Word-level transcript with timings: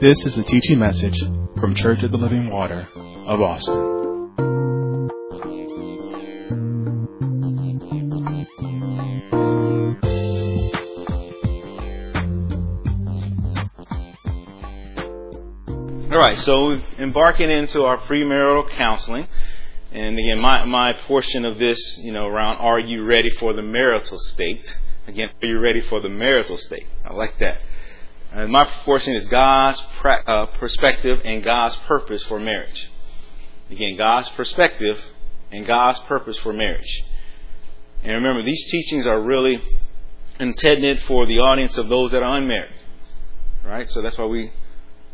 This 0.00 0.24
is 0.24 0.38
a 0.38 0.44
teaching 0.44 0.78
message 0.78 1.18
from 1.58 1.74
Church 1.74 2.04
of 2.04 2.12
the 2.12 2.18
Living 2.18 2.50
Water 2.50 2.86
of 3.26 3.42
Austin. 3.42 3.74
All 16.12 16.16
right, 16.16 16.38
so 16.38 16.78
embarking 16.96 17.50
into 17.50 17.82
our 17.82 17.98
premarital 17.98 18.70
counseling. 18.70 19.26
And 19.90 20.16
again, 20.16 20.38
my, 20.38 20.64
my 20.64 20.92
portion 20.92 21.44
of 21.44 21.58
this, 21.58 21.98
you 21.98 22.12
know, 22.12 22.26
around 22.26 22.58
are 22.58 22.78
you 22.78 23.04
ready 23.04 23.30
for 23.30 23.52
the 23.52 23.62
marital 23.62 24.20
state? 24.20 24.78
Again, 25.08 25.30
are 25.42 25.48
you 25.48 25.58
ready 25.58 25.80
for 25.80 26.00
the 26.00 26.08
marital 26.08 26.56
state? 26.56 26.86
I 27.04 27.14
like 27.14 27.40
that. 27.40 27.58
And 28.38 28.52
my 28.52 28.66
portion 28.84 29.14
is 29.14 29.26
God's 29.26 29.82
uh, 30.04 30.46
perspective 30.60 31.20
and 31.24 31.42
God's 31.42 31.74
purpose 31.88 32.22
for 32.22 32.38
marriage. 32.38 32.88
Again, 33.68 33.96
God's 33.96 34.28
perspective 34.28 35.04
and 35.50 35.66
God's 35.66 35.98
purpose 36.06 36.38
for 36.38 36.52
marriage. 36.52 37.02
And 38.04 38.12
remember, 38.12 38.44
these 38.44 38.64
teachings 38.70 39.08
are 39.08 39.20
really 39.20 39.60
intended 40.38 41.02
for 41.02 41.26
the 41.26 41.40
audience 41.40 41.78
of 41.78 41.88
those 41.88 42.12
that 42.12 42.22
are 42.22 42.36
unmarried. 42.36 42.76
Right? 43.64 43.90
So 43.90 44.02
that's 44.02 44.16
why 44.16 44.26
we 44.26 44.52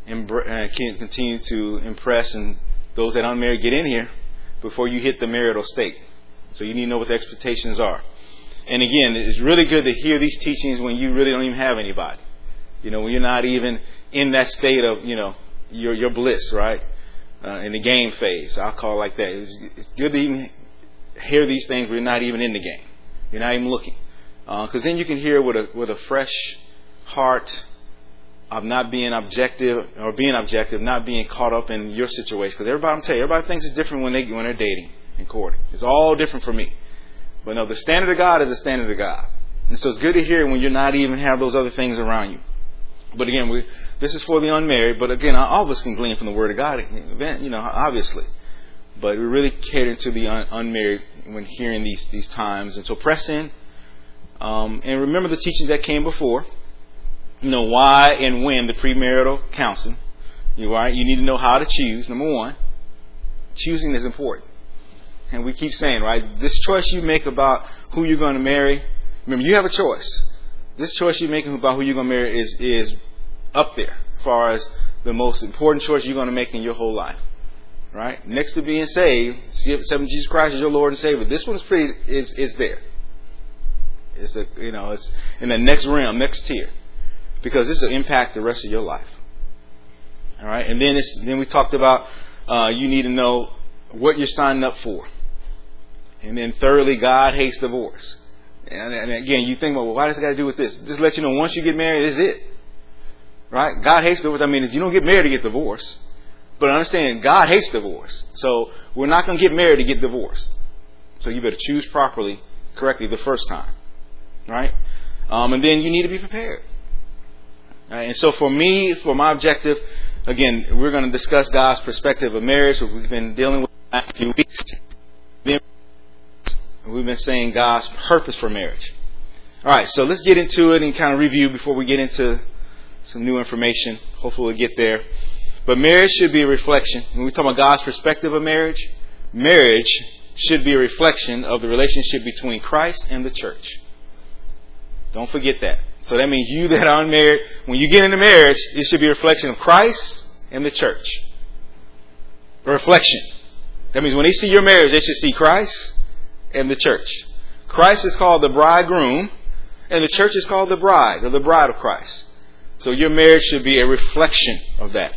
uh, 0.06 0.68
can 0.77 0.98
continue 0.98 1.38
to 1.38 1.79
impress 1.79 2.34
and 2.34 2.59
those 2.95 3.15
that 3.15 3.24
are 3.24 3.32
unmarried 3.32 3.62
get 3.62 3.73
in 3.73 3.87
here 3.87 4.10
before 4.60 4.87
you 4.87 5.01
hit 5.01 5.18
the 5.18 5.27
marital 5.27 5.65
state. 5.65 5.96
So 6.52 6.65
you 6.65 6.74
need 6.74 6.82
to 6.82 6.87
know 6.88 6.98
what 6.98 7.09
the 7.09 7.15
expectations 7.15 7.80
are. 7.80 8.02
And 8.66 8.82
again, 8.82 9.16
it's 9.16 9.41
really 9.41 9.65
good 9.65 9.85
to 9.85 9.93
hear 9.93 10.18
these 10.18 10.37
teachings 10.41 10.79
when 10.79 10.96
you 10.96 11.15
really 11.15 11.30
don't 11.30 11.45
even 11.45 11.59
have 11.59 11.79
anybody. 11.79 12.20
You 12.85 12.90
know, 12.90 13.01
when 13.01 13.13
you're 13.13 13.23
not 13.23 13.46
even 13.46 13.80
in 14.13 14.32
that 14.32 14.49
state 14.49 14.85
of, 14.85 15.04
you 15.04 15.16
know, 15.16 15.35
your, 15.71 15.95
your 15.95 16.10
bliss, 16.10 16.52
right? 16.52 16.82
Uh, 17.43 17.60
in 17.60 17.73
the 17.73 17.80
game 17.80 18.13
phase. 18.13 18.59
I'll 18.59 18.73
call 18.73 18.93
it 18.93 18.99
like 18.99 19.16
that. 19.16 19.29
It's, 19.29 19.57
it's 19.76 19.88
good 19.96 20.13
to 20.13 20.18
even 20.18 20.51
hear 21.21 21.46
these 21.46 21.66
things 21.66 21.88
when 21.88 21.95
you're 21.95 22.04
not 22.04 22.23
even 22.23 22.43
in 22.43 22.52
the 22.52 22.60
game. 22.60 22.85
You're 23.32 23.41
not 23.41 23.54
even 23.54 23.71
looking. 23.71 23.96
Because 24.45 24.82
uh, 24.82 24.85
then 24.85 24.99
you 24.99 25.07
can 25.07 25.16
hear 25.16 25.41
with 25.41 25.57
a, 25.57 25.68
with 25.74 25.88
a 25.88 25.96
fresh 25.96 26.59
heart 27.04 27.65
of 28.51 28.65
not 28.65 28.91
being 28.91 29.15
objective 29.15 29.88
or 29.98 30.13
being 30.13 30.35
objective, 30.35 30.82
not 30.82 31.07
being 31.07 31.26
caught 31.26 31.54
up 31.54 31.71
in 31.71 31.91
your 31.91 32.09
situation. 32.09 32.54
Because 32.54 32.66
everybody, 32.66 32.96
I'm 32.96 33.02
telling 33.02 33.19
you, 33.19 33.24
everybody 33.24 33.48
thinks 33.48 33.65
it's 33.65 33.74
different 33.74 34.02
when 34.02 34.13
they 34.13 34.24
when 34.26 34.45
they're 34.45 34.52
dating 34.52 34.91
and 35.16 35.26
courting. 35.26 35.60
It's 35.73 35.82
all 35.82 36.15
different 36.15 36.45
for 36.45 36.52
me. 36.52 36.73
But 37.46 37.54
no, 37.54 37.66
the 37.66 37.76
standard 37.76 38.13
of 38.13 38.19
God 38.19 38.43
is 38.43 38.48
the 38.48 38.57
standard 38.57 38.91
of 38.91 38.98
God, 38.98 39.26
and 39.69 39.79
so 39.79 39.88
it's 39.88 39.98
good 39.98 40.15
to 40.15 40.23
hear 40.23 40.46
when 40.46 40.60
you're 40.60 40.71
not 40.71 40.95
even 40.95 41.19
have 41.19 41.38
those 41.41 41.54
other 41.54 41.71
things 41.71 41.98
around 41.98 42.32
you. 42.32 42.41
But 43.16 43.29
again, 43.29 43.48
we, 43.48 43.65
this 44.01 44.15
is 44.15 44.23
for 44.24 44.40
the 44.40 44.54
unmarried. 44.54 44.98
But 44.98 45.10
again, 45.10 45.34
all 45.37 45.65
of 45.65 45.70
us 45.70 45.82
can 45.82 45.95
glean 45.95 46.16
from 46.16 46.26
the 46.26 46.32
Word 46.32 46.51
of 46.51 46.57
God, 46.57 46.80
you 47.40 47.51
know, 47.51 47.59
obviously. 47.59 48.24
But 49.01 49.18
we 49.18 49.24
really 49.24 49.51
cater 49.51 49.96
to 49.96 50.10
the 50.10 50.29
un- 50.29 50.46
unmarried 50.51 51.02
when 51.26 51.45
hearing 51.45 51.82
these 51.82 52.07
these 52.12 52.29
times, 52.29 52.76
and 52.76 52.87
so 52.87 52.95
press 52.95 53.29
in. 53.29 53.51
Um, 54.40 54.82
and 54.85 55.01
remember 55.01 55.29
the 55.29 55.37
teachings 55.37 55.68
that 55.68 55.82
came 55.82 56.04
before 56.04 56.45
you 57.45 57.51
know 57.51 57.65
why 57.65 58.09
and 58.12 58.42
when 58.42 58.66
the 58.66 58.73
premarital 58.73 59.52
counseling. 59.52 59.98
You 60.57 60.73
right? 60.73 60.95
You 60.95 61.04
need 61.04 61.16
to 61.16 61.23
know 61.23 61.37
how 61.37 61.59
to 61.59 61.66
choose. 61.68 62.09
Number 62.09 62.32
one, 62.32 62.57
choosing 63.54 63.95
is 63.95 64.04
important, 64.04 64.48
and 65.31 65.44
we 65.44 65.53
keep 65.53 65.75
saying 65.75 66.00
right. 66.00 66.41
This 66.41 66.59
choice 66.60 66.87
you 66.92 67.03
make 67.03 67.26
about 67.26 67.66
who 67.91 68.04
you're 68.04 68.16
going 68.16 68.34
to 68.34 68.41
marry. 68.41 68.82
Remember, 69.26 69.44
you 69.47 69.54
have 69.56 69.65
a 69.65 69.70
choice. 69.70 70.09
This 70.78 70.94
choice 70.94 71.20
you're 71.20 71.31
making 71.31 71.54
about 71.54 71.76
who 71.76 71.82
you're 71.82 71.94
going 71.94 72.08
to 72.08 72.14
marry 72.14 72.38
is 72.38 72.56
is 72.58 72.94
up 73.54 73.76
there 73.76 73.97
as 74.19 74.25
far 74.25 74.50
as 74.50 74.70
the 75.04 75.12
most 75.12 75.42
important 75.42 75.82
choice 75.82 76.04
you're 76.04 76.15
going 76.15 76.26
to 76.26 76.32
make 76.32 76.54
in 76.54 76.62
your 76.62 76.75
whole 76.75 76.94
life. 76.94 77.19
Right? 77.92 78.26
Next 78.26 78.54
to 78.54 78.62
being 78.62 78.87
saved, 78.87 79.38
accepting 79.66 80.09
Jesus 80.09 80.26
Christ 80.26 80.54
as 80.54 80.60
your 80.60 80.70
Lord 80.70 80.92
and 80.92 80.98
Savior. 80.98 81.25
This 81.25 81.47
one's 81.47 81.62
pretty 81.62 81.93
is 82.09 82.32
is 82.32 82.54
there. 82.54 82.81
It's 84.16 84.34
a 84.34 84.47
you 84.59 84.72
know 84.72 84.91
it's 84.91 85.10
in 85.41 85.48
the 85.48 85.59
next 85.59 85.87
realm, 85.87 86.19
next 86.19 86.47
tier 86.47 86.70
because 87.44 87.69
this 87.69 87.81
will 87.82 87.94
impact 87.94 88.34
the 88.34 88.41
rest 88.41 88.64
of 88.64 88.70
your 88.70 88.82
life. 88.82 89.06
All 90.41 90.48
right, 90.48 90.69
and 90.69 90.81
then 90.82 90.97
it's, 90.97 91.20
then 91.22 91.38
we 91.38 91.47
talked 91.47 91.75
about 91.75 92.09
uh, 92.48 92.72
you 92.75 92.88
need 92.88 93.03
to 93.03 93.10
know 93.10 93.53
what 93.93 94.19
you're 94.19 94.26
signing 94.26 94.64
up 94.64 94.76
for, 94.78 95.06
and 96.22 96.37
then 96.37 96.53
thirdly, 96.53 96.97
God 96.97 97.34
hates 97.34 97.59
divorce. 97.59 98.16
And, 98.66 98.94
and 98.94 99.12
again, 99.12 99.43
you 99.43 99.56
think, 99.56 99.76
well, 99.76 99.94
why 99.94 100.09
does 100.09 100.16
it 100.16 100.22
got 100.22 100.31
to 100.31 100.37
do 100.37 100.47
with 100.47 100.56
this? 100.56 100.75
Just 100.76 100.98
let 100.98 101.16
you 101.19 101.22
know, 101.22 101.32
once 101.32 101.54
you 101.54 101.62
get 101.62 101.76
married, 101.76 102.06
is 102.06 102.16
it. 102.16 102.43
Right? 103.50 103.82
God 103.82 104.03
hates 104.03 104.21
divorce. 104.21 104.41
I 104.41 104.47
mean, 104.47 104.69
you 104.71 104.81
don't 104.81 104.93
get 104.93 105.05
married 105.05 105.25
to 105.25 105.28
get 105.31 105.43
divorced, 105.43 105.99
but 106.59 106.71
understand, 106.71 107.22
God 107.22 107.49
hates 107.49 107.69
divorce. 107.71 108.25
So 108.34 108.71
we're 108.94 109.06
not 109.06 109.27
going 109.27 109.38
to 109.38 109.43
get 109.43 109.53
married 109.53 109.77
to 109.77 109.84
get 109.84 110.00
divorced. 110.00 110.50
So 111.21 111.31
you 111.31 111.41
better 111.41 111.56
choose 111.59 111.87
properly, 111.87 112.41
correctly 112.75 113.06
the 113.06 113.19
first 113.19 113.47
time. 113.49 113.75
Right? 114.49 114.72
Um, 115.31 115.53
and 115.53 115.62
then 115.62 115.82
you 115.82 115.91
need 115.91 116.03
to 116.03 116.09
be 116.09 116.19
prepared. 116.19 116.62
Right? 117.91 118.09
And 118.09 118.16
so 118.16 118.32
for 118.32 118.50
me, 118.50 118.94
for 118.94 119.15
my 119.15 119.31
objective, 119.31 119.78
again, 120.26 120.66
we're 120.72 120.91
going 120.91 121.05
to 121.05 121.11
discuss 121.11 121.49
God's 121.49 121.81
perspective 121.81 122.34
of 122.34 122.43
marriage, 122.43 122.81
which 122.81 122.91
we've 122.93 123.09
been 123.09 123.34
dealing 123.34 123.62
with 123.62 123.71
the 123.91 123.97
last 123.97 124.16
few 124.16 124.32
weeks. 124.37 124.65
We've 126.87 127.06
been 127.06 127.16
saying 127.16 127.53
God's 127.53 127.88
purpose 127.88 128.37
for 128.37 128.50
marriage. 128.50 128.93
All 129.65 129.71
right, 129.71 129.88
so 129.88 130.03
let's 130.03 130.21
get 130.21 130.37
into 130.37 130.72
it 130.72 130.82
and 130.82 130.94
kind 130.94 131.15
of 131.15 131.19
review 131.19 131.49
before 131.49 131.75
we 131.75 131.87
get 131.87 131.99
into 131.99 132.38
some 133.04 133.25
new 133.25 133.38
information. 133.38 133.98
Hopefully, 134.16 134.48
we'll 134.48 134.56
get 134.56 134.76
there. 134.76 135.03
But 135.66 135.78
marriage 135.78 136.10
should 136.19 136.32
be 136.32 136.42
a 136.42 136.47
reflection. 136.47 137.04
When 137.15 137.25
we 137.25 137.31
talk 137.31 137.44
about 137.44 137.56
God's 137.56 137.82
perspective 137.82 138.32
of 138.32 138.42
marriage, 138.42 138.88
marriage 139.32 139.88
should 140.34 140.65
be 140.65 140.72
a 140.72 140.78
reflection 140.78 141.44
of 141.44 141.62
the 141.62 141.69
relationship 141.69 142.25
between 142.25 142.60
Christ 142.60 143.06
and 143.10 143.25
the 143.25 143.31
church. 143.31 143.78
Don't 145.12 145.31
forget 145.31 145.60
that. 145.60 145.78
So 146.03 146.16
that 146.16 146.28
means 146.28 146.48
you 146.50 146.69
that 146.75 146.87
are 146.87 147.03
unmarried, 147.03 147.41
when 147.66 147.78
you 147.78 147.91
get 147.91 148.04
into 148.04 148.16
marriage, 148.16 148.59
it 148.75 148.87
should 148.87 149.00
be 149.00 149.06
a 149.06 149.10
reflection 149.10 149.50
of 149.50 149.56
Christ 149.59 150.26
and 150.50 150.64
the 150.64 150.70
church. 150.70 151.09
A 152.66 152.70
reflection. 152.70 153.20
That 153.93 154.03
means 154.03 154.14
when 154.14 154.26
they 154.26 154.32
see 154.32 154.48
your 154.48 154.62
marriage, 154.62 154.91
they 154.93 155.00
should 155.00 155.16
see 155.16 155.32
Christ 155.32 155.98
and 156.53 156.70
the 156.70 156.76
church. 156.76 157.09
Christ 157.69 158.04
is 158.04 158.16
called 158.16 158.43
the 158.43 158.48
bridegroom, 158.48 159.31
and 159.91 160.04
the 160.04 160.09
church 160.09 160.34
is 160.34 160.44
called 160.44 160.69
the 160.69 160.76
bride, 160.76 161.25
or 161.25 161.31
the 161.31 161.41
bride 161.41 161.70
of 161.70 161.76
Christ. 161.76 162.25
So 162.84 162.90
your 162.90 163.08
marriage 163.08 163.44
should 163.44 163.64
be 163.64 163.80
a 163.80 163.86
reflection 163.86 164.60
of 164.78 164.92
that. 164.92 165.16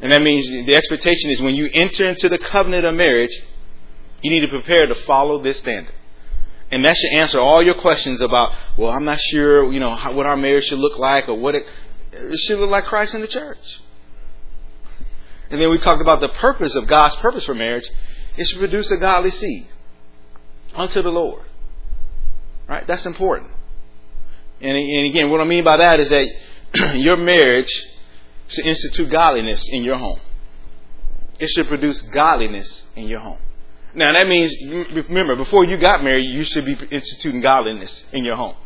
And 0.00 0.10
that 0.12 0.22
means 0.22 0.48
the 0.66 0.74
expectation 0.74 1.30
is 1.30 1.38
when 1.38 1.54
you 1.54 1.68
enter 1.70 2.06
into 2.06 2.30
the 2.30 2.38
covenant 2.38 2.86
of 2.86 2.94
marriage, 2.94 3.38
you 4.22 4.30
need 4.30 4.40
to 4.40 4.48
prepare 4.48 4.86
to 4.86 4.94
follow 4.94 5.42
this 5.42 5.58
standard. 5.58 5.94
And 6.70 6.82
that 6.86 6.96
should 6.96 7.20
answer 7.20 7.38
all 7.38 7.62
your 7.62 7.74
questions 7.74 8.22
about, 8.22 8.54
well, 8.78 8.90
I'm 8.90 9.04
not 9.04 9.20
sure, 9.20 9.70
you 9.74 9.78
know, 9.78 9.90
how, 9.90 10.14
what 10.14 10.24
our 10.24 10.38
marriage 10.38 10.64
should 10.64 10.78
look 10.78 10.98
like 10.98 11.28
or 11.28 11.34
what 11.34 11.54
it, 11.54 11.66
it 12.12 12.38
should 12.40 12.58
look 12.58 12.70
like 12.70 12.84
Christ 12.84 13.14
in 13.14 13.20
the 13.20 13.28
church. 13.28 13.82
And 15.50 15.60
then 15.60 15.68
we 15.68 15.76
talked 15.76 16.00
about 16.00 16.20
the 16.20 16.30
purpose 16.30 16.74
of 16.76 16.86
God's 16.86 17.14
purpose 17.16 17.44
for 17.44 17.54
marriage 17.54 17.90
is 18.38 18.48
to 18.48 18.58
produce 18.58 18.90
a 18.90 18.96
godly 18.96 19.32
seed 19.32 19.66
unto 20.74 21.02
the 21.02 21.10
Lord. 21.10 21.44
Right? 22.66 22.86
That's 22.86 23.04
important. 23.04 23.50
And, 24.62 24.78
and 24.78 25.06
again, 25.06 25.28
what 25.28 25.42
I 25.42 25.44
mean 25.44 25.62
by 25.62 25.76
that 25.76 26.00
is 26.00 26.08
that 26.08 26.26
your 26.94 27.16
marriage 27.16 27.70
should 28.48 28.66
institute 28.66 29.10
godliness 29.10 29.68
in 29.70 29.84
your 29.84 29.96
home. 29.96 30.20
It 31.38 31.48
should 31.48 31.66
produce 31.66 32.02
godliness 32.02 32.86
in 32.96 33.08
your 33.08 33.20
home. 33.20 33.38
Now 33.94 34.12
that 34.12 34.26
means, 34.26 34.52
remember, 35.08 35.36
before 35.36 35.64
you 35.64 35.76
got 35.76 36.02
married, 36.02 36.24
you 36.24 36.44
should 36.44 36.64
be 36.64 36.76
instituting 36.90 37.40
godliness 37.40 38.06
in 38.12 38.24
your 38.24 38.36
home. 38.36 38.56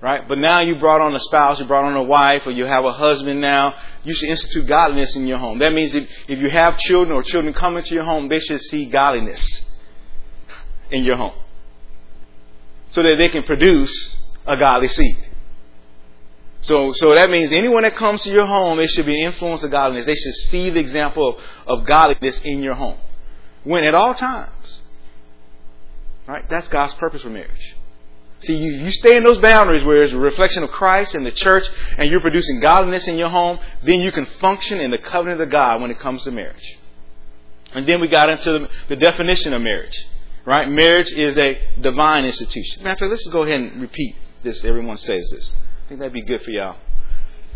Right? 0.00 0.26
But 0.28 0.38
now 0.38 0.60
you 0.60 0.76
brought 0.76 1.00
on 1.00 1.14
a 1.14 1.20
spouse, 1.20 1.58
you 1.58 1.66
brought 1.66 1.84
on 1.84 1.96
a 1.96 2.02
wife, 2.02 2.46
or 2.46 2.52
you 2.52 2.64
have 2.64 2.84
a 2.84 2.92
husband 2.92 3.40
now, 3.40 3.74
you 4.04 4.14
should 4.14 4.28
institute 4.28 4.66
godliness 4.66 5.16
in 5.16 5.26
your 5.26 5.38
home. 5.38 5.58
That 5.58 5.72
means 5.72 5.94
if, 5.94 6.08
if 6.28 6.38
you 6.38 6.50
have 6.50 6.78
children 6.78 7.16
or 7.16 7.22
children 7.22 7.54
come 7.54 7.76
into 7.76 7.94
your 7.94 8.04
home, 8.04 8.28
they 8.28 8.40
should 8.40 8.60
see 8.60 8.86
godliness 8.86 9.64
in 10.90 11.02
your 11.04 11.16
home. 11.16 11.34
So 12.90 13.02
that 13.02 13.16
they 13.16 13.28
can 13.28 13.42
produce 13.42 14.22
a 14.46 14.56
godly 14.56 14.88
seed. 14.88 15.16
So, 16.66 16.92
so 16.92 17.14
that 17.14 17.30
means 17.30 17.52
anyone 17.52 17.84
that 17.84 17.94
comes 17.94 18.22
to 18.22 18.30
your 18.32 18.44
home, 18.44 18.80
it 18.80 18.90
should 18.90 19.06
be 19.06 19.20
an 19.20 19.26
influence 19.26 19.62
of 19.62 19.70
godliness. 19.70 20.04
They 20.04 20.16
should 20.16 20.34
see 20.50 20.68
the 20.70 20.80
example 20.80 21.28
of, 21.28 21.44
of 21.78 21.86
godliness 21.86 22.40
in 22.40 22.60
your 22.60 22.74
home. 22.74 22.98
When 23.62 23.84
at 23.84 23.94
all 23.94 24.14
times. 24.14 24.80
Right? 26.26 26.48
That's 26.50 26.66
God's 26.66 26.94
purpose 26.94 27.22
for 27.22 27.30
marriage. 27.30 27.76
See, 28.40 28.56
you, 28.56 28.72
you 28.72 28.90
stay 28.90 29.16
in 29.16 29.22
those 29.22 29.38
boundaries 29.38 29.84
where 29.84 30.02
it's 30.02 30.12
a 30.12 30.18
reflection 30.18 30.64
of 30.64 30.70
Christ 30.70 31.14
and 31.14 31.24
the 31.24 31.30
church 31.30 31.68
and 31.98 32.10
you're 32.10 32.20
producing 32.20 32.58
godliness 32.58 33.06
in 33.06 33.16
your 33.16 33.28
home, 33.28 33.60
then 33.84 34.00
you 34.00 34.10
can 34.10 34.26
function 34.26 34.80
in 34.80 34.90
the 34.90 34.98
covenant 34.98 35.40
of 35.40 35.50
God 35.50 35.80
when 35.80 35.92
it 35.92 36.00
comes 36.00 36.24
to 36.24 36.32
marriage. 36.32 36.78
And 37.74 37.86
then 37.86 38.00
we 38.00 38.08
got 38.08 38.28
into 38.28 38.52
the, 38.52 38.70
the 38.88 38.96
definition 38.96 39.54
of 39.54 39.62
marriage. 39.62 40.04
Right? 40.44 40.68
Marriage 40.68 41.12
is 41.12 41.38
a 41.38 41.60
divine 41.80 42.24
institution. 42.24 42.82
Matter 42.82 43.04
of 43.04 43.10
fact, 43.10 43.10
let's 43.10 43.28
go 43.28 43.44
ahead 43.44 43.60
and 43.60 43.80
repeat 43.80 44.16
this. 44.42 44.64
Everyone 44.64 44.96
says 44.96 45.30
this. 45.30 45.54
I 45.86 45.88
think 45.88 46.00
that'd 46.00 46.12
be 46.12 46.24
good 46.24 46.42
for 46.42 46.50
y'all. 46.50 46.78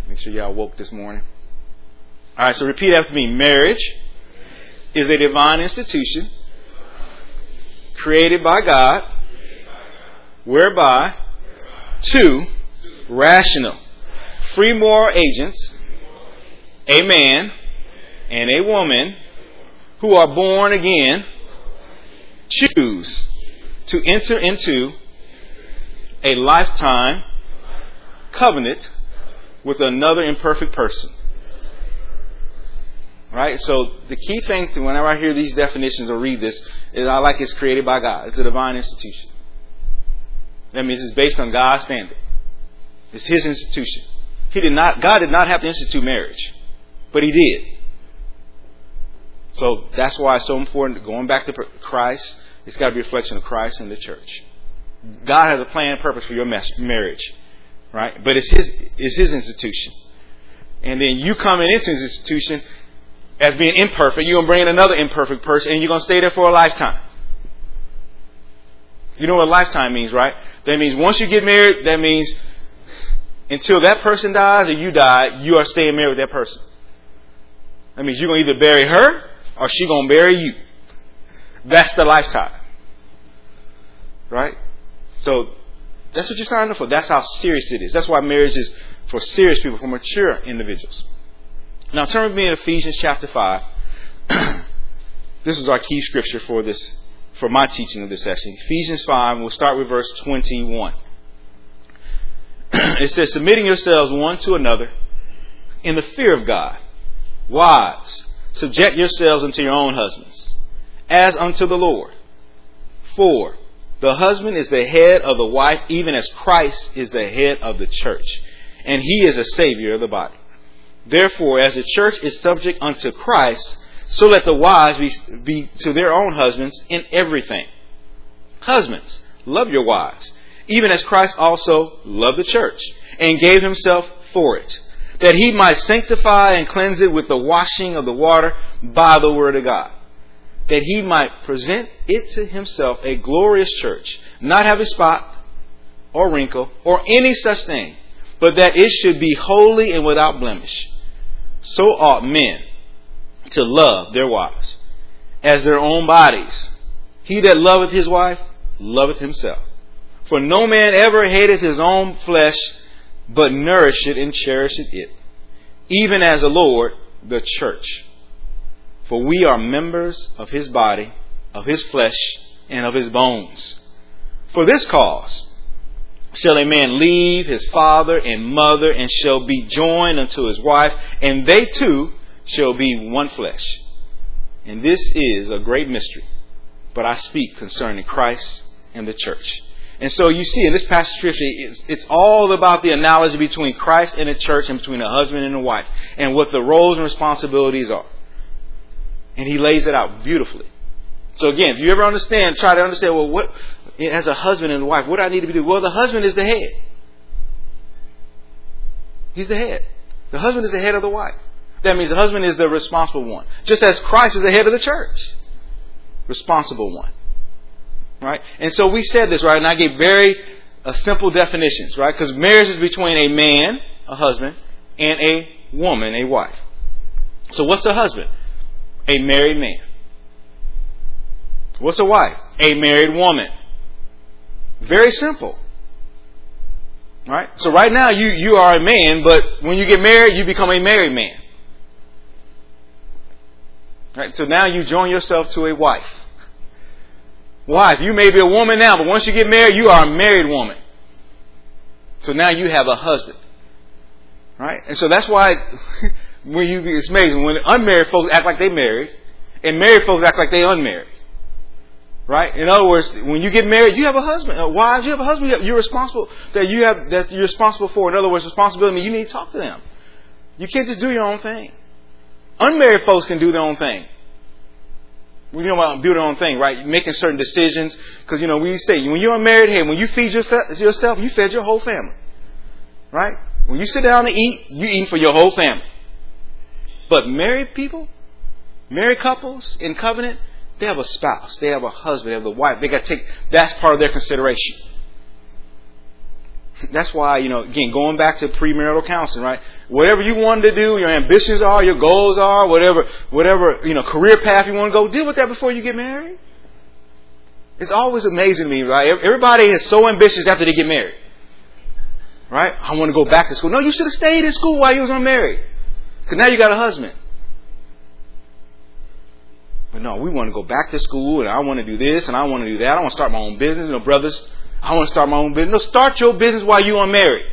Make 0.09 0.19
sure 0.19 0.32
y'all 0.32 0.55
woke 0.55 0.77
this 0.77 0.93
morning. 0.93 1.23
All 2.38 2.47
right, 2.47 2.55
so 2.55 2.65
repeat 2.65 2.94
after 2.94 3.12
me. 3.12 3.27
Marriage 3.27 3.93
is 4.94 5.11
a 5.11 5.17
divine 5.17 5.61
institution 5.61 6.31
created 7.97 8.44
by 8.44 8.61
God 8.61 9.05
whereby 10.44 11.12
two 12.03 12.47
rational, 13.09 13.77
free 14.55 14.75
moral 14.75 15.12
agents, 15.12 15.75
a 16.87 17.03
man 17.03 17.50
and 18.31 18.49
a 18.49 18.62
woman 18.62 19.17
who 20.03 20.15
are 20.15 20.33
born 20.33 20.73
again, 20.73 21.25
choose 22.49 23.29
to 23.87 24.00
enter 24.05 24.38
into 24.38 24.93
a 26.23 26.37
lifetime 26.37 27.25
covenant 28.32 28.91
with 29.65 29.81
another 29.81 30.23
imperfect 30.23 30.73
person. 30.73 31.11
Right? 33.32 33.61
So 33.61 33.93
the 34.09 34.17
key 34.17 34.41
thing 34.41 34.69
to 34.73 34.81
whenever 34.81 35.06
I 35.06 35.17
hear 35.17 35.32
these 35.35 35.53
definitions 35.53 36.11
or 36.11 36.19
read 36.19 36.41
this 36.41 36.67
is 36.93 37.06
I 37.06 37.19
like 37.19 37.41
it's 37.41 37.53
created 37.53 37.85
by 37.85 38.00
God. 38.00 38.27
It's 38.29 38.38
a 38.38 38.43
divine 38.43 38.77
institution. 38.77 39.31
That 40.73 40.85
means 40.85 41.03
it's 41.03 41.15
based 41.15 41.38
on 41.38 41.53
God's 41.53 41.85
standard. 41.85 42.17
It's 43.12 43.27
His 43.27 43.47
institution. 43.47 44.05
He 44.50 44.61
did 44.61 44.73
not, 44.73 45.00
God 45.00 45.21
did 45.21 45.31
not 45.31 45.47
have 45.47 45.61
to 45.61 45.69
institute 45.69 46.03
marriage, 46.03 46.53
but 47.12 47.23
He 47.23 47.31
did. 47.31 47.79
So 49.53 49.88
that's 49.97 50.19
why 50.19 50.37
it's 50.37 50.47
so 50.47 50.59
important. 50.59 51.05
Going 51.05 51.26
back 51.26 51.47
to 51.47 51.53
Christ, 51.53 52.41
it's 52.67 52.76
got 52.76 52.88
to 52.88 52.94
be 52.94 53.00
a 53.00 53.05
reflection 53.05 53.37
of 53.37 53.44
Christ 53.44 53.81
and 53.81 53.91
the 53.91 53.97
church. 53.97 54.44
God 55.25 55.47
has 55.47 55.61
a 55.61 55.65
plan 55.65 55.93
and 55.94 56.00
purpose 56.03 56.25
for 56.25 56.35
your 56.35 56.44
marriage, 56.44 57.35
right? 57.92 58.22
But 58.22 58.37
it's 58.37 58.50
His, 58.50 58.69
it's 58.96 59.16
His 59.16 59.32
institution. 59.32 59.92
And 60.82 61.00
then 61.00 61.19
you 61.19 61.34
coming 61.34 61.70
into 61.70 61.90
His 61.90 62.02
institution 62.02 62.62
as 63.38 63.54
being 63.54 63.75
imperfect, 63.75 64.26
you're 64.26 64.42
to 64.42 64.46
bring 64.46 64.62
in 64.62 64.69
another 64.69 64.94
imperfect 64.94 65.42
person 65.42 65.72
and 65.72 65.82
you're 65.82 65.92
to 65.98 66.00
stay 66.00 66.20
there 66.20 66.31
for 66.31 66.48
a 66.48 66.52
lifetime. 66.52 67.00
You 69.19 69.26
know 69.26 69.37
what 69.37 69.48
lifetime 69.48 69.92
means, 69.92 70.12
right? 70.12 70.34
That 70.64 70.78
means 70.78 70.94
once 70.94 71.20
you 71.20 71.26
get 71.26 71.44
married, 71.44 71.87
that 71.87 72.00
means 72.00 72.32
until 73.50 73.81
that 73.81 74.00
person 74.00 74.32
dies 74.32 74.69
or 74.69 74.72
you 74.72 74.90
die, 74.90 75.42
you 75.42 75.56
are 75.56 75.64
staying 75.64 75.96
married 75.96 76.10
with 76.10 76.19
that 76.19 76.31
person. 76.31 76.62
That 77.96 78.04
means 78.04 78.20
you're 78.20 78.34
to 78.34 78.40
either 78.40 78.58
bury 78.58 78.87
her 78.87 79.25
or 79.58 79.69
she's 79.69 79.87
going 79.87 80.08
to 80.08 80.14
bury 80.14 80.37
you. 80.37 80.54
That's 81.64 81.92
the 81.94 82.04
lifetime. 82.04 82.52
Right? 84.31 84.56
So 85.19 85.50
that's 86.12 86.29
what 86.29 86.39
you're 86.39 86.47
signing 86.47 86.73
up 86.73 86.77
for. 86.77 86.87
That's 86.87 87.09
how 87.09 87.23
serious 87.23 87.71
it 87.73 87.83
is. 87.83 87.93
That's 87.93 88.09
why 88.09 88.21
marriage 88.21 88.57
is 88.57 88.75
for 89.07 89.21
serious 89.21 89.61
people, 89.61 89.79
for 89.79 89.87
mature 89.87 90.39
individuals. 90.39 91.05
Now 91.93 92.05
turn 92.05 92.29
with 92.29 92.37
me 92.37 92.47
in 92.47 92.53
Ephesians 92.53 92.97
chapter 92.97 93.27
5. 93.27 93.65
this 95.45 95.59
is 95.59 95.69
our 95.69 95.79
key 95.79 96.01
scripture 96.03 96.41
for 96.41 96.62
this 96.62 96.97
for 97.35 97.49
my 97.49 97.67
teaching 97.67 98.03
of 98.03 98.11
this 98.11 98.23
session. 98.23 98.57
Ephesians 98.65 99.03
5, 99.05 99.39
we'll 99.39 99.51
start 99.51 99.79
with 99.79 99.89
verse 99.89 100.11
21. 100.21 100.95
it 102.73 103.11
says, 103.11 103.33
Submitting 103.33 103.67
yourselves 103.67 104.12
one 104.12 104.37
to 104.39 104.55
another 104.55 104.91
in 105.83 105.95
the 105.95 106.03
fear 106.03 106.35
of 106.35 106.47
God. 106.47 106.79
Wives, 107.49 108.29
subject 108.53 108.97
yourselves 108.97 109.43
unto 109.43 109.62
your 109.62 109.73
own 109.73 109.95
husbands, 109.95 110.55
as 111.09 111.37
unto 111.37 111.67
the 111.67 111.79
Lord. 111.79 112.12
For 113.17 113.57
the 114.00 114.14
husband 114.14 114.56
is 114.56 114.69
the 114.69 114.87
head 114.87 115.20
of 115.23 115.37
the 115.37 115.47
wife, 115.47 115.81
even 115.88 116.14
as 116.14 116.29
Christ 116.32 116.97
is 116.97 117.11
the 117.11 117.29
head 117.29 117.58
of 117.61 117.79
the 117.79 117.87
church, 117.87 118.41
and 118.85 119.02
he 119.02 119.25
is 119.25 119.37
a 119.37 119.44
Savior 119.44 119.94
of 119.94 120.00
the 120.00 120.08
body. 120.08 120.37
Therefore, 121.06 121.61
as 121.61 121.75
the 121.75 121.82
church 121.82 122.23
is 122.23 122.41
subject 122.41 122.79
unto 122.81 123.12
Christ, 123.12 123.76
so 124.06 124.29
let 124.29 124.44
the 124.44 124.55
wives 124.55 124.99
be, 124.99 125.38
be 125.44 125.70
to 125.79 125.93
their 125.93 126.12
own 126.12 126.32
husbands 126.32 126.82
in 126.88 127.05
everything. 127.12 127.67
Husbands, 128.61 129.23
love 129.47 129.70
your 129.70 129.85
wives, 129.85 130.32
even 130.67 130.91
as 130.91 131.02
Christ 131.02 131.38
also 131.38 131.99
loved 132.05 132.38
the 132.38 132.44
church 132.44 132.81
and 133.19 133.38
gave 133.38 133.62
himself 133.62 134.11
for 134.32 134.56
it, 134.56 134.79
that 135.20 135.37
he 135.37 135.52
might 135.52 135.76
sanctify 135.76 136.55
and 136.55 136.69
cleanse 136.69 137.00
it 137.00 137.12
with 137.12 137.29
the 137.29 137.37
washing 137.37 137.97
of 137.97 138.05
the 138.05 138.12
water 138.12 138.55
by 138.82 139.19
the 139.19 139.32
word 139.32 139.56
of 139.56 139.64
God, 139.64 139.91
that 140.69 140.83
he 140.83 141.03
might 141.03 141.43
present 141.45 141.89
it 142.07 142.31
to 142.31 142.47
himself 142.47 143.01
a 143.03 143.17
glorious 143.17 143.73
church, 143.73 144.21
not 144.41 144.67
having 144.67 144.87
spot 144.87 145.27
or 146.12 146.31
wrinkle 146.31 146.71
or 146.85 147.03
any 147.07 147.35
such 147.35 147.65
thing, 147.65 147.97
but 148.39 148.57
that 148.57 148.77
it 148.77 148.91
should 148.91 149.21
be 149.21 149.35
holy 149.35 149.93
and 149.93 150.05
without 150.05 150.41
blemish. 150.41 150.87
So 151.62 151.91
ought 151.91 152.25
men 152.25 152.62
to 153.51 153.65
love 153.65 154.15
their 154.15 154.27
wives 154.27 154.79
as 155.43 155.65
their 155.65 155.79
own 155.79 156.07
bodies. 156.07 156.77
He 157.23 157.41
that 157.41 157.57
loveth 157.57 157.91
his 157.91 158.09
wife 158.09 158.41
loveth 158.79 159.19
himself. 159.19 159.59
For 160.29 160.41
no 160.41 160.67
man 160.67 160.95
ever 160.95 161.29
hateth 161.29 161.61
his 161.61 161.79
own 161.79 162.17
flesh, 162.25 162.57
but 163.29 163.53
nourisheth 163.53 164.17
and 164.17 164.33
cherisheth 164.33 164.93
it, 164.93 165.11
even 165.89 166.23
as 166.23 166.41
the 166.41 166.49
Lord 166.49 166.93
the 167.23 167.41
church. 167.41 168.05
For 169.11 169.25
we 169.25 169.45
are 169.45 169.59
members 169.59 170.31
of 170.39 170.51
his 170.51 170.69
body, 170.69 171.12
of 171.53 171.67
his 171.67 171.83
flesh, 171.83 172.17
and 172.69 172.87
of 172.87 172.95
his 172.95 173.09
bones. 173.09 173.89
For 174.53 174.65
this 174.65 174.87
cause 174.87 175.49
shall 176.33 176.57
a 176.57 176.65
man 176.65 176.97
leave 176.97 177.47
his 177.47 177.67
father 177.71 178.17
and 178.17 178.55
mother, 178.55 178.93
and 178.93 179.11
shall 179.11 179.45
be 179.45 179.65
joined 179.65 180.21
unto 180.21 180.47
his 180.47 180.61
wife, 180.61 180.95
and 181.21 181.45
they 181.45 181.65
two 181.65 182.12
shall 182.45 182.73
be 182.73 183.11
one 183.11 183.29
flesh. 183.31 183.81
And 184.65 184.81
this 184.81 185.01
is 185.17 185.51
a 185.51 185.59
great 185.59 185.89
mystery, 185.89 186.25
but 186.95 187.05
I 187.05 187.17
speak 187.17 187.57
concerning 187.57 188.05
Christ 188.05 188.62
and 188.95 189.09
the 189.09 189.12
church. 189.12 189.61
And 189.99 190.12
so 190.12 190.29
you 190.29 190.45
see 190.45 190.67
in 190.67 190.73
this 190.73 190.87
passage 190.87 191.15
of 191.15 191.19
scripture, 191.19 191.43
it's, 191.43 191.83
it's, 191.89 192.07
all 192.09 192.53
about 192.53 192.85
the 192.85 192.93
analogy 192.93 193.39
between 193.39 193.75
Christ 193.75 194.17
and 194.17 194.29
the 194.29 194.37
church 194.37 194.71
and 194.71 194.79
between 194.79 195.03
a 195.03 195.11
husband 195.11 195.45
and 195.45 195.57
a 195.57 195.61
wife 195.61 195.87
and 196.17 196.33
what 196.33 196.53
the 196.53 196.61
roles 196.61 196.99
and 196.99 197.05
responsibilities 197.05 197.91
are. 197.91 198.07
And 199.37 199.47
he 199.47 199.59
lays 199.59 199.87
it 199.87 199.94
out 199.94 200.25
beautifully. 200.25 200.67
So 201.35 201.49
again, 201.49 201.76
if 201.76 201.81
you 201.81 201.90
ever 201.90 202.02
understand, 202.02 202.57
try 202.57 202.75
to 202.75 202.83
understand, 202.83 203.14
well, 203.14 203.28
what, 203.28 203.50
as 203.99 204.26
a 204.26 204.35
husband 204.35 204.73
and 204.73 204.87
wife, 204.87 205.07
what 205.07 205.16
do 205.16 205.23
I 205.23 205.28
need 205.28 205.40
to 205.40 205.47
be 205.47 205.52
doing? 205.52 205.66
Well, 205.66 205.81
the 205.81 205.90
husband 205.90 206.25
is 206.25 206.35
the 206.35 206.45
head. 206.45 206.71
He's 209.33 209.49
the 209.49 209.57
head. 209.57 209.85
The 210.33 210.38
husband 210.38 210.64
is 210.64 210.73
the 210.73 210.81
head 210.81 210.95
of 210.95 211.02
the 211.02 211.09
wife. 211.09 211.35
That 211.83 211.97
means 211.97 212.11
the 212.11 212.16
husband 212.16 212.45
is 212.45 212.57
the 212.57 212.69
responsible 212.69 213.25
one. 213.25 213.47
Just 213.64 213.83
as 213.83 213.99
Christ 214.00 214.37
is 214.37 214.43
the 214.43 214.50
head 214.50 214.66
of 214.66 214.73
the 214.73 214.78
church. 214.78 215.35
Responsible 216.28 216.95
one. 216.95 217.11
Right? 218.21 218.40
And 218.59 218.73
so 218.75 218.88
we 218.88 219.02
said 219.02 219.31
this, 219.31 219.43
right? 219.43 219.57
And 219.57 219.66
I 219.66 219.76
gave 219.76 219.97
very 219.97 220.37
uh, 220.85 220.93
simple 220.93 221.31
definitions, 221.31 221.97
right? 221.97 222.12
Because 222.12 222.35
marriage 222.35 222.69
is 222.69 222.76
between 222.76 223.16
a 223.16 223.28
man, 223.28 223.81
a 224.07 224.14
husband, 224.14 224.57
and 224.99 225.21
a 225.21 225.49
woman, 225.73 226.14
a 226.14 226.26
wife. 226.26 226.57
So 227.52 227.64
what's 227.64 227.87
a 227.87 227.95
husband? 227.95 228.28
A 229.11 229.19
married 229.19 229.57
man. 229.57 229.81
What's 231.81 231.99
a 231.99 232.05
wife? 232.05 232.38
A 232.61 232.75
married 232.75 233.12
woman. 233.12 233.50
Very 234.81 235.11
simple. 235.11 235.59
Right? 237.26 237.49
So 237.57 237.73
right 237.73 237.93
now 237.93 238.11
you, 238.11 238.29
you 238.29 238.55
are 238.55 238.76
a 238.76 238.81
man, 238.81 239.25
but 239.25 239.45
when 239.62 239.76
you 239.79 239.85
get 239.85 240.00
married, 240.00 240.37
you 240.37 240.45
become 240.45 240.71
a 240.71 240.79
married 240.79 241.12
man. 241.12 241.40
Right? 244.17 244.37
So 244.37 244.45
now 244.45 244.67
you 244.67 244.85
join 244.85 245.11
yourself 245.11 245.50
to 245.50 245.67
a 245.67 245.75
wife. 245.75 246.07
Wife, 247.67 248.00
you 248.00 248.12
may 248.12 248.31
be 248.31 248.38
a 248.38 248.47
woman 248.47 248.79
now, 248.79 248.97
but 248.97 249.07
once 249.07 249.26
you 249.26 249.33
get 249.33 249.49
married, 249.49 249.75
you 249.75 249.88
are 249.88 250.07
a 250.07 250.11
married 250.11 250.47
woman. 250.47 250.76
So 252.23 252.33
now 252.33 252.50
you 252.50 252.69
have 252.69 252.87
a 252.87 252.97
husband. 252.97 253.38
Right? 254.59 254.83
And 254.87 254.97
so 254.97 255.09
that's 255.09 255.29
why 255.29 255.57
when 256.44 256.68
you 256.68 256.80
it's 256.97 257.09
amazing 257.11 257.44
when 257.44 257.56
unmarried 257.64 258.09
folks 258.09 258.30
act 258.32 258.47
like 258.47 258.59
they 258.59 258.68
married 258.68 259.11
and 259.62 259.78
married 259.78 260.04
folks 260.04 260.23
act 260.23 260.38
like 260.38 260.50
they 260.50 260.62
unmarried. 260.62 261.09
Right? 262.26 262.54
In 262.54 262.68
other 262.68 262.87
words, 262.87 263.12
when 263.12 263.42
you 263.42 263.50
get 263.50 263.66
married, 263.66 263.97
you 263.97 264.04
have 264.04 264.14
a 264.14 264.23
husband. 264.23 264.59
Uh, 264.59 264.68
wives, 264.68 265.04
you 265.04 265.11
have 265.11 265.18
a 265.18 265.25
husband. 265.25 265.64
You're 265.64 265.76
responsible 265.76 266.28
that 266.54 266.68
you 266.68 266.85
have 266.85 267.11
that 267.11 267.32
you're 267.32 267.42
responsible 267.42 267.88
for. 267.88 268.09
In 268.09 268.16
other 268.16 268.28
words, 268.28 268.44
responsibility. 268.44 269.00
You 269.00 269.11
need 269.11 269.25
to 269.25 269.30
talk 269.30 269.50
to 269.50 269.59
them. 269.59 269.80
You 270.56 270.68
can't 270.68 270.87
just 270.87 271.00
do 271.00 271.11
your 271.11 271.25
own 271.25 271.38
thing. 271.38 271.73
Unmarried 272.61 273.02
folks 273.02 273.26
can 273.26 273.38
do 273.38 273.50
their 273.50 273.62
own 273.62 273.76
thing. 273.76 274.06
We 275.52 275.64
know 275.64 275.75
about 275.75 276.02
do 276.02 276.14
their 276.14 276.23
own 276.23 276.37
thing, 276.37 276.59
right? 276.59 276.87
Making 276.87 277.14
certain 277.14 277.37
decisions. 277.37 277.97
Because, 278.23 278.40
you 278.40 278.47
know, 278.47 278.59
we 278.59 278.78
say, 278.78 279.09
when 279.09 279.20
you're 279.20 279.35
unmarried, 279.35 279.70
hey, 279.70 279.82
when 279.82 279.99
you 279.99 280.06
feed 280.06 280.32
yourself, 280.32 281.18
you 281.18 281.30
fed 281.30 281.52
your 281.52 281.62
whole 281.62 281.80
family. 281.80 282.14
Right? 283.11 283.35
When 283.66 283.80
you 283.80 283.87
sit 283.87 284.02
down 284.02 284.26
to 284.26 284.32
eat, 284.32 284.70
you 284.70 284.87
eat 284.87 285.09
for 285.09 285.16
your 285.16 285.32
whole 285.32 285.50
family. 285.50 285.82
But 287.11 287.29
married 287.29 287.75
people, 287.75 288.09
married 288.88 289.19
couples 289.19 289.76
in 289.81 289.97
covenant, 289.97 290.38
they 290.79 290.87
have 290.87 290.99
a 290.99 291.05
spouse, 291.05 291.59
they 291.59 291.69
have 291.69 291.83
a 291.83 291.90
husband, 291.90 292.31
they 292.31 292.37
have 292.37 292.47
a 292.47 292.50
wife. 292.50 292.81
They 292.81 292.88
got 292.88 293.05
to 293.05 293.17
take, 293.17 293.26
that's 293.50 293.75
part 293.75 293.95
of 293.95 294.00
their 294.00 294.11
consideration. 294.11 294.79
that's 296.93 297.12
why, 297.12 297.38
you 297.38 297.49
know, 297.49 297.62
again, 297.62 297.90
going 297.90 298.17
back 298.17 298.38
to 298.38 298.49
premarital 298.49 299.05
counseling, 299.05 299.45
right? 299.45 299.61
Whatever 299.88 300.23
you 300.23 300.37
wanted 300.37 300.71
to 300.71 300.76
do, 300.76 300.99
your 300.99 301.11
ambitions 301.11 301.61
are, 301.61 301.83
your 301.83 301.99
goals 301.99 302.38
are, 302.38 302.69
whatever, 302.69 303.07
whatever, 303.31 303.81
you 303.85 303.93
know, 303.93 304.05
career 304.05 304.38
path 304.38 304.69
you 304.69 304.73
want 304.73 304.93
to 304.93 304.99
go, 304.99 305.09
deal 305.09 305.26
with 305.26 305.37
that 305.37 305.49
before 305.49 305.73
you 305.73 305.83
get 305.83 305.97
married. 305.97 306.38
It's 307.81 307.90
always 307.90 308.25
amazing 308.25 308.67
to 308.67 308.71
me, 308.71 308.83
right? 308.83 309.19
Everybody 309.23 309.64
is 309.64 309.85
so 309.87 310.09
ambitious 310.09 310.47
after 310.47 310.64
they 310.64 310.75
get 310.75 310.87
married. 310.87 311.14
Right? 312.50 312.75
I 312.81 312.97
want 312.97 313.09
to 313.09 313.12
go 313.12 313.25
back 313.25 313.49
to 313.49 313.55
school. 313.55 313.71
No, 313.71 313.79
you 313.81 313.93
should 313.93 314.07
have 314.07 314.12
stayed 314.12 314.45
in 314.45 314.52
school 314.52 314.79
while 314.79 314.95
you 314.95 315.00
was 315.00 315.11
unmarried. 315.11 315.61
Because 316.30 316.44
now 316.44 316.46
you 316.46 316.58
got 316.58 316.70
a 316.70 316.76
husband. 316.76 317.12
But 319.90 320.00
no, 320.02 320.18
we 320.18 320.30
want 320.30 320.46
to 320.46 320.52
go 320.52 320.62
back 320.62 320.92
to 320.92 320.99
school 321.00 321.40
and 321.40 321.49
I 321.49 321.58
want 321.58 321.80
to 321.80 321.84
do 321.84 321.96
this 321.96 322.28
and 322.28 322.37
I 322.37 322.44
want 322.44 322.62
to 322.62 322.70
do 322.70 322.78
that. 322.78 322.92
I 322.92 323.00
want 323.00 323.10
to 323.10 323.16
start 323.16 323.32
my 323.32 323.40
own 323.40 323.58
business. 323.58 323.87
You 323.87 323.90
know, 323.90 323.99
brothers, 323.99 324.49
I 324.80 324.94
want 324.94 325.08
to 325.08 325.12
start 325.12 325.28
my 325.28 325.38
own 325.38 325.54
business. 325.54 325.72
No, 325.72 325.78
start 325.80 326.20
your 326.20 326.34
business 326.34 326.62
while 326.62 326.80
you're 326.80 327.02
unmarried. 327.02 327.46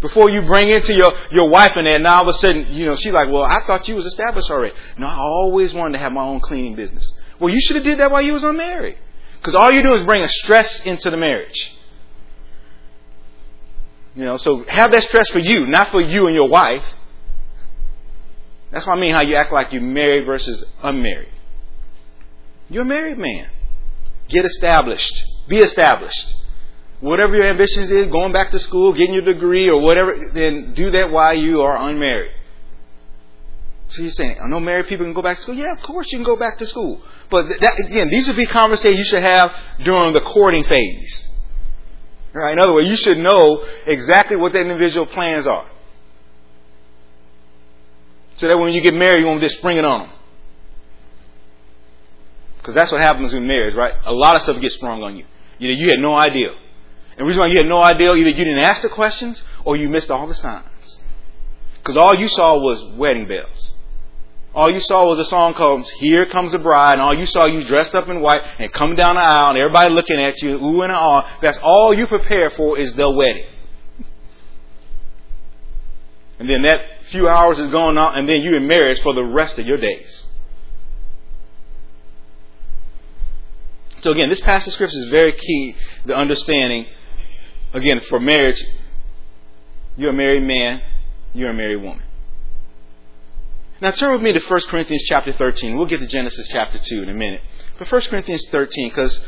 Before 0.00 0.30
you 0.30 0.40
bring 0.46 0.70
into 0.70 0.94
your, 0.94 1.12
your 1.30 1.50
wife 1.50 1.76
and 1.76 1.86
that, 1.86 2.00
now 2.00 2.16
all 2.16 2.22
of 2.22 2.28
a 2.28 2.38
sudden, 2.38 2.68
you 2.70 2.86
know, 2.86 2.96
she's 2.96 3.12
like, 3.12 3.28
well, 3.28 3.44
I 3.44 3.60
thought 3.66 3.86
you 3.86 3.96
was 3.96 4.06
established 4.06 4.50
already. 4.50 4.74
No, 4.96 5.06
I 5.06 5.18
always 5.18 5.74
wanted 5.74 5.92
to 5.92 5.98
have 5.98 6.12
my 6.12 6.24
own 6.24 6.40
cleaning 6.40 6.76
business. 6.76 7.12
Well, 7.38 7.52
you 7.52 7.60
should 7.60 7.76
have 7.76 7.84
did 7.84 7.98
that 7.98 8.10
while 8.10 8.22
you 8.22 8.32
was 8.32 8.44
unmarried. 8.44 8.96
Because 9.40 9.54
all 9.54 9.70
you 9.70 9.82
do 9.82 9.92
is 9.92 10.06
bring 10.06 10.22
a 10.22 10.28
stress 10.30 10.86
into 10.86 11.10
the 11.10 11.18
marriage. 11.18 11.76
You 14.14 14.24
know, 14.24 14.38
so 14.38 14.64
have 14.68 14.90
that 14.92 15.02
stress 15.02 15.28
for 15.28 15.40
you, 15.40 15.66
not 15.66 15.90
for 15.90 16.00
you 16.00 16.28
and 16.28 16.34
your 16.34 16.48
wife. 16.48 16.84
That's 18.74 18.88
what 18.88 18.98
I 18.98 19.00
mean 19.00 19.12
how 19.12 19.22
you 19.22 19.36
act 19.36 19.52
like 19.52 19.72
you're 19.72 19.80
married 19.80 20.26
versus 20.26 20.64
unmarried. 20.82 21.28
You're 22.68 22.82
a 22.82 22.84
married 22.86 23.18
man. 23.18 23.48
Get 24.28 24.44
established. 24.44 25.14
Be 25.46 25.58
established. 25.58 26.34
Whatever 26.98 27.36
your 27.36 27.44
ambitions 27.44 27.92
is, 27.92 28.08
going 28.08 28.32
back 28.32 28.50
to 28.50 28.58
school, 28.58 28.92
getting 28.92 29.14
your 29.14 29.24
degree 29.24 29.68
or 29.70 29.80
whatever, 29.80 30.28
then 30.32 30.74
do 30.74 30.90
that 30.90 31.12
while 31.12 31.34
you 31.34 31.62
are 31.62 31.76
unmarried. 31.88 32.32
So 33.88 34.02
you're 34.02 34.10
saying, 34.10 34.38
I 34.42 34.48
know 34.48 34.58
married 34.58 34.88
people 34.88 35.06
can 35.06 35.14
go 35.14 35.22
back 35.22 35.36
to 35.36 35.42
school? 35.42 35.54
Yeah, 35.54 35.72
of 35.72 35.82
course 35.82 36.10
you 36.10 36.18
can 36.18 36.24
go 36.24 36.36
back 36.36 36.58
to 36.58 36.66
school. 36.66 37.00
But 37.30 37.60
that, 37.60 37.78
again, 37.78 38.08
these 38.08 38.26
would 38.26 38.36
be 38.36 38.46
conversations 38.46 38.98
you 38.98 39.04
should 39.04 39.22
have 39.22 39.54
during 39.84 40.14
the 40.14 40.20
courting 40.20 40.64
phase. 40.64 41.28
Right? 42.32 42.52
In 42.52 42.58
other 42.58 42.74
words, 42.74 42.88
you 42.88 42.96
should 42.96 43.18
know 43.18 43.64
exactly 43.86 44.36
what 44.36 44.52
that 44.54 44.62
individual 44.62 45.06
plans 45.06 45.46
are. 45.46 45.66
So 48.36 48.48
that 48.48 48.58
when 48.58 48.72
you 48.72 48.80
get 48.80 48.94
married, 48.94 49.20
you 49.20 49.26
won't 49.26 49.40
just 49.40 49.58
spring 49.58 49.78
it 49.78 49.84
on 49.84 50.06
them. 50.06 50.10
Because 52.58 52.74
that's 52.74 52.90
what 52.90 53.00
happens 53.00 53.34
in 53.34 53.46
marriage, 53.46 53.74
right? 53.74 53.94
A 54.04 54.12
lot 54.12 54.36
of 54.36 54.42
stuff 54.42 54.60
gets 54.60 54.74
sprung 54.74 55.02
on 55.02 55.16
you. 55.16 55.24
You, 55.58 55.68
know, 55.68 55.74
you 55.74 55.88
had 55.88 56.00
no 56.00 56.14
idea. 56.14 56.50
And 56.50 57.18
the 57.18 57.24
reason 57.24 57.40
why 57.40 57.48
you 57.48 57.58
had 57.58 57.66
no 57.66 57.80
idea, 57.80 58.12
either 58.14 58.30
you 58.30 58.44
didn't 58.44 58.64
ask 58.64 58.82
the 58.82 58.88
questions 58.88 59.42
or 59.64 59.76
you 59.76 59.88
missed 59.88 60.10
all 60.10 60.26
the 60.26 60.34
signs. 60.34 61.00
Because 61.76 61.96
all 61.96 62.14
you 62.14 62.28
saw 62.28 62.58
was 62.58 62.82
wedding 62.96 63.28
bells. 63.28 63.74
All 64.54 64.70
you 64.70 64.80
saw 64.80 65.06
was 65.06 65.18
a 65.18 65.24
song 65.24 65.54
called 65.54 65.88
Here 65.98 66.26
Comes 66.26 66.52
the 66.52 66.58
Bride, 66.58 66.94
and 66.94 67.02
all 67.02 67.14
you 67.14 67.26
saw 67.26 67.44
you 67.44 67.64
dressed 67.64 67.94
up 67.94 68.08
in 68.08 68.20
white 68.20 68.42
and 68.58 68.72
coming 68.72 68.96
down 68.96 69.16
the 69.16 69.20
aisle 69.20 69.50
and 69.50 69.58
everybody 69.58 69.92
looking 69.92 70.18
at 70.18 70.40
you, 70.42 70.54
ooh 70.56 70.82
and 70.82 70.92
ah. 70.92 71.38
That's 71.42 71.58
all 71.58 71.92
you 71.92 72.06
prepare 72.06 72.50
for 72.50 72.78
is 72.78 72.94
the 72.94 73.10
wedding. 73.10 73.46
And 76.38 76.48
then 76.48 76.62
that 76.62 76.80
few 77.04 77.28
hours 77.28 77.58
is 77.58 77.70
going 77.70 77.96
on, 77.96 78.16
and 78.16 78.28
then 78.28 78.42
you're 78.42 78.56
in 78.56 78.66
marriage 78.66 79.00
for 79.00 79.12
the 79.12 79.24
rest 79.24 79.58
of 79.58 79.66
your 79.66 79.78
days. 79.78 80.24
So 84.00 84.12
again, 84.12 84.28
this 84.28 84.40
passage 84.40 84.68
of 84.68 84.74
scripture 84.74 84.98
is 84.98 85.08
very 85.08 85.32
key, 85.32 85.76
the 86.04 86.16
understanding, 86.16 86.86
again, 87.72 88.00
for 88.00 88.20
marriage, 88.20 88.62
you're 89.96 90.10
a 90.10 90.14
married 90.14 90.42
man, 90.42 90.82
you're 91.32 91.50
a 91.50 91.54
married 91.54 91.76
woman. 91.76 92.02
Now 93.80 93.92
turn 93.92 94.12
with 94.12 94.22
me 94.22 94.32
to 94.32 94.40
1 94.40 94.60
Corinthians 94.68 95.04
chapter 95.06 95.32
13. 95.32 95.76
We'll 95.76 95.86
get 95.86 96.00
to 96.00 96.06
Genesis 96.06 96.48
chapter 96.48 96.78
2 96.78 97.02
in 97.02 97.08
a 97.08 97.14
minute. 97.14 97.40
But 97.78 97.90
1 97.90 98.02
Corinthians 98.02 98.44
13, 98.50 98.88
because 98.88 99.20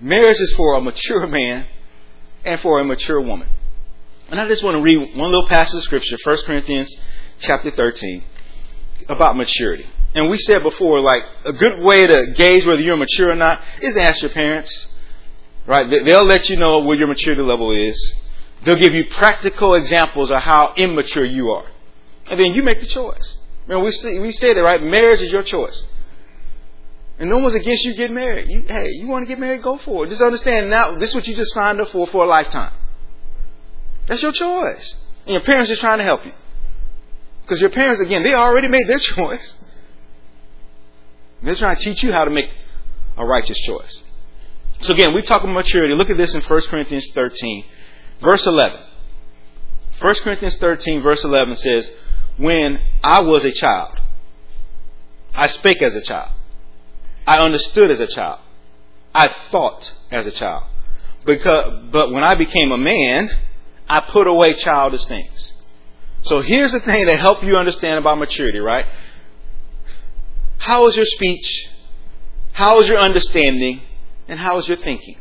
marriage 0.00 0.40
is 0.40 0.52
for 0.54 0.74
a 0.74 0.80
mature 0.80 1.26
man 1.26 1.66
and 2.44 2.60
for 2.60 2.78
a 2.80 2.84
mature 2.84 3.20
woman. 3.20 3.48
And 4.30 4.40
I 4.40 4.48
just 4.48 4.62
want 4.62 4.76
to 4.76 4.82
read 4.82 5.16
one 5.16 5.30
little 5.30 5.46
passage 5.46 5.78
of 5.78 5.82
scripture, 5.82 6.16
1 6.22 6.38
Corinthians 6.46 6.94
chapter 7.38 7.70
13, 7.70 8.24
about 9.08 9.36
maturity. 9.36 9.86
And 10.14 10.30
we 10.30 10.38
said 10.38 10.62
before, 10.62 11.00
like, 11.00 11.22
a 11.44 11.52
good 11.52 11.80
way 11.82 12.06
to 12.06 12.32
gauge 12.34 12.66
whether 12.66 12.80
you're 12.80 12.96
mature 12.96 13.30
or 13.30 13.34
not 13.34 13.60
is 13.80 13.96
ask 13.96 14.22
your 14.22 14.30
parents. 14.30 14.92
Right? 15.66 15.88
They'll 15.88 16.24
let 16.24 16.48
you 16.48 16.56
know 16.56 16.80
where 16.80 16.96
your 16.96 17.08
maturity 17.08 17.42
level 17.42 17.72
is. 17.72 18.14
They'll 18.64 18.76
give 18.76 18.94
you 18.94 19.06
practical 19.06 19.74
examples 19.74 20.30
of 20.30 20.40
how 20.40 20.74
immature 20.76 21.24
you 21.24 21.50
are. 21.50 21.66
And 22.30 22.38
then 22.38 22.54
you 22.54 22.62
make 22.62 22.80
the 22.80 22.86
choice. 22.86 23.36
Man, 23.66 23.82
we, 23.82 23.90
see, 23.90 24.18
we 24.18 24.32
said 24.32 24.56
it, 24.56 24.62
right? 24.62 24.82
Marriage 24.82 25.20
is 25.20 25.30
your 25.30 25.42
choice. 25.42 25.84
And 27.18 27.30
no 27.30 27.38
one's 27.38 27.54
against 27.54 27.84
you 27.84 27.94
getting 27.94 28.16
married. 28.16 28.48
You, 28.48 28.62
hey, 28.66 28.90
you 28.90 29.06
want 29.06 29.24
to 29.24 29.28
get 29.28 29.38
married? 29.38 29.62
Go 29.62 29.78
for 29.78 30.04
it. 30.04 30.08
Just 30.08 30.22
understand 30.22 30.70
now, 30.70 30.96
this 30.96 31.10
is 31.10 31.14
what 31.14 31.26
you 31.26 31.34
just 31.34 31.52
signed 31.54 31.80
up 31.80 31.88
for 31.88 32.06
for 32.06 32.24
a 32.24 32.28
lifetime. 32.28 32.72
That's 34.06 34.22
your 34.22 34.32
choice. 34.32 34.94
And 35.26 35.32
your 35.32 35.40
parents 35.40 35.70
are 35.70 35.76
trying 35.76 35.98
to 35.98 36.04
help 36.04 36.24
you. 36.24 36.32
Because 37.42 37.60
your 37.60 37.70
parents, 37.70 38.00
again, 38.00 38.22
they 38.22 38.34
already 38.34 38.68
made 38.68 38.86
their 38.86 38.98
choice. 39.00 39.54
They're 41.42 41.54
trying 41.54 41.76
to 41.76 41.82
teach 41.82 42.02
you 42.02 42.12
how 42.12 42.24
to 42.24 42.30
make 42.30 42.50
a 43.16 43.24
righteous 43.24 43.58
choice. 43.60 44.02
So 44.80 44.92
again, 44.92 45.14
we 45.14 45.22
talk 45.22 45.42
about 45.42 45.52
maturity. 45.52 45.94
Look 45.94 46.10
at 46.10 46.16
this 46.16 46.34
in 46.34 46.40
1 46.40 46.60
Corinthians 46.62 47.08
13, 47.14 47.64
verse 48.20 48.46
11. 48.46 48.80
1 50.00 50.14
Corinthians 50.22 50.56
13, 50.56 51.02
verse 51.02 51.22
11 51.22 51.56
says, 51.56 51.92
When 52.36 52.80
I 53.02 53.20
was 53.20 53.44
a 53.44 53.52
child, 53.52 54.00
I 55.34 55.46
spake 55.46 55.82
as 55.82 55.94
a 55.94 56.00
child. 56.00 56.30
I 57.26 57.38
understood 57.38 57.90
as 57.90 58.00
a 58.00 58.06
child. 58.06 58.40
I 59.14 59.28
thought 59.28 59.94
as 60.10 60.26
a 60.26 60.32
child. 60.32 60.64
Because, 61.24 61.88
but 61.90 62.12
when 62.12 62.22
I 62.22 62.34
became 62.34 62.72
a 62.72 62.76
man, 62.76 63.30
I 63.88 64.00
put 64.00 64.26
away 64.26 64.54
childish 64.54 65.04
things. 65.06 65.52
So 66.22 66.40
here's 66.40 66.72
the 66.72 66.80
thing 66.80 67.06
to 67.06 67.16
help 67.16 67.42
you 67.42 67.56
understand 67.56 67.98
about 67.98 68.18
maturity, 68.18 68.58
right? 68.58 68.86
How 70.58 70.88
is 70.88 70.96
your 70.96 71.06
speech? 71.06 71.68
How 72.52 72.80
is 72.80 72.88
your 72.88 72.98
understanding? 72.98 73.82
And 74.26 74.38
how 74.38 74.58
is 74.58 74.66
your 74.66 74.78
thinking? 74.78 75.18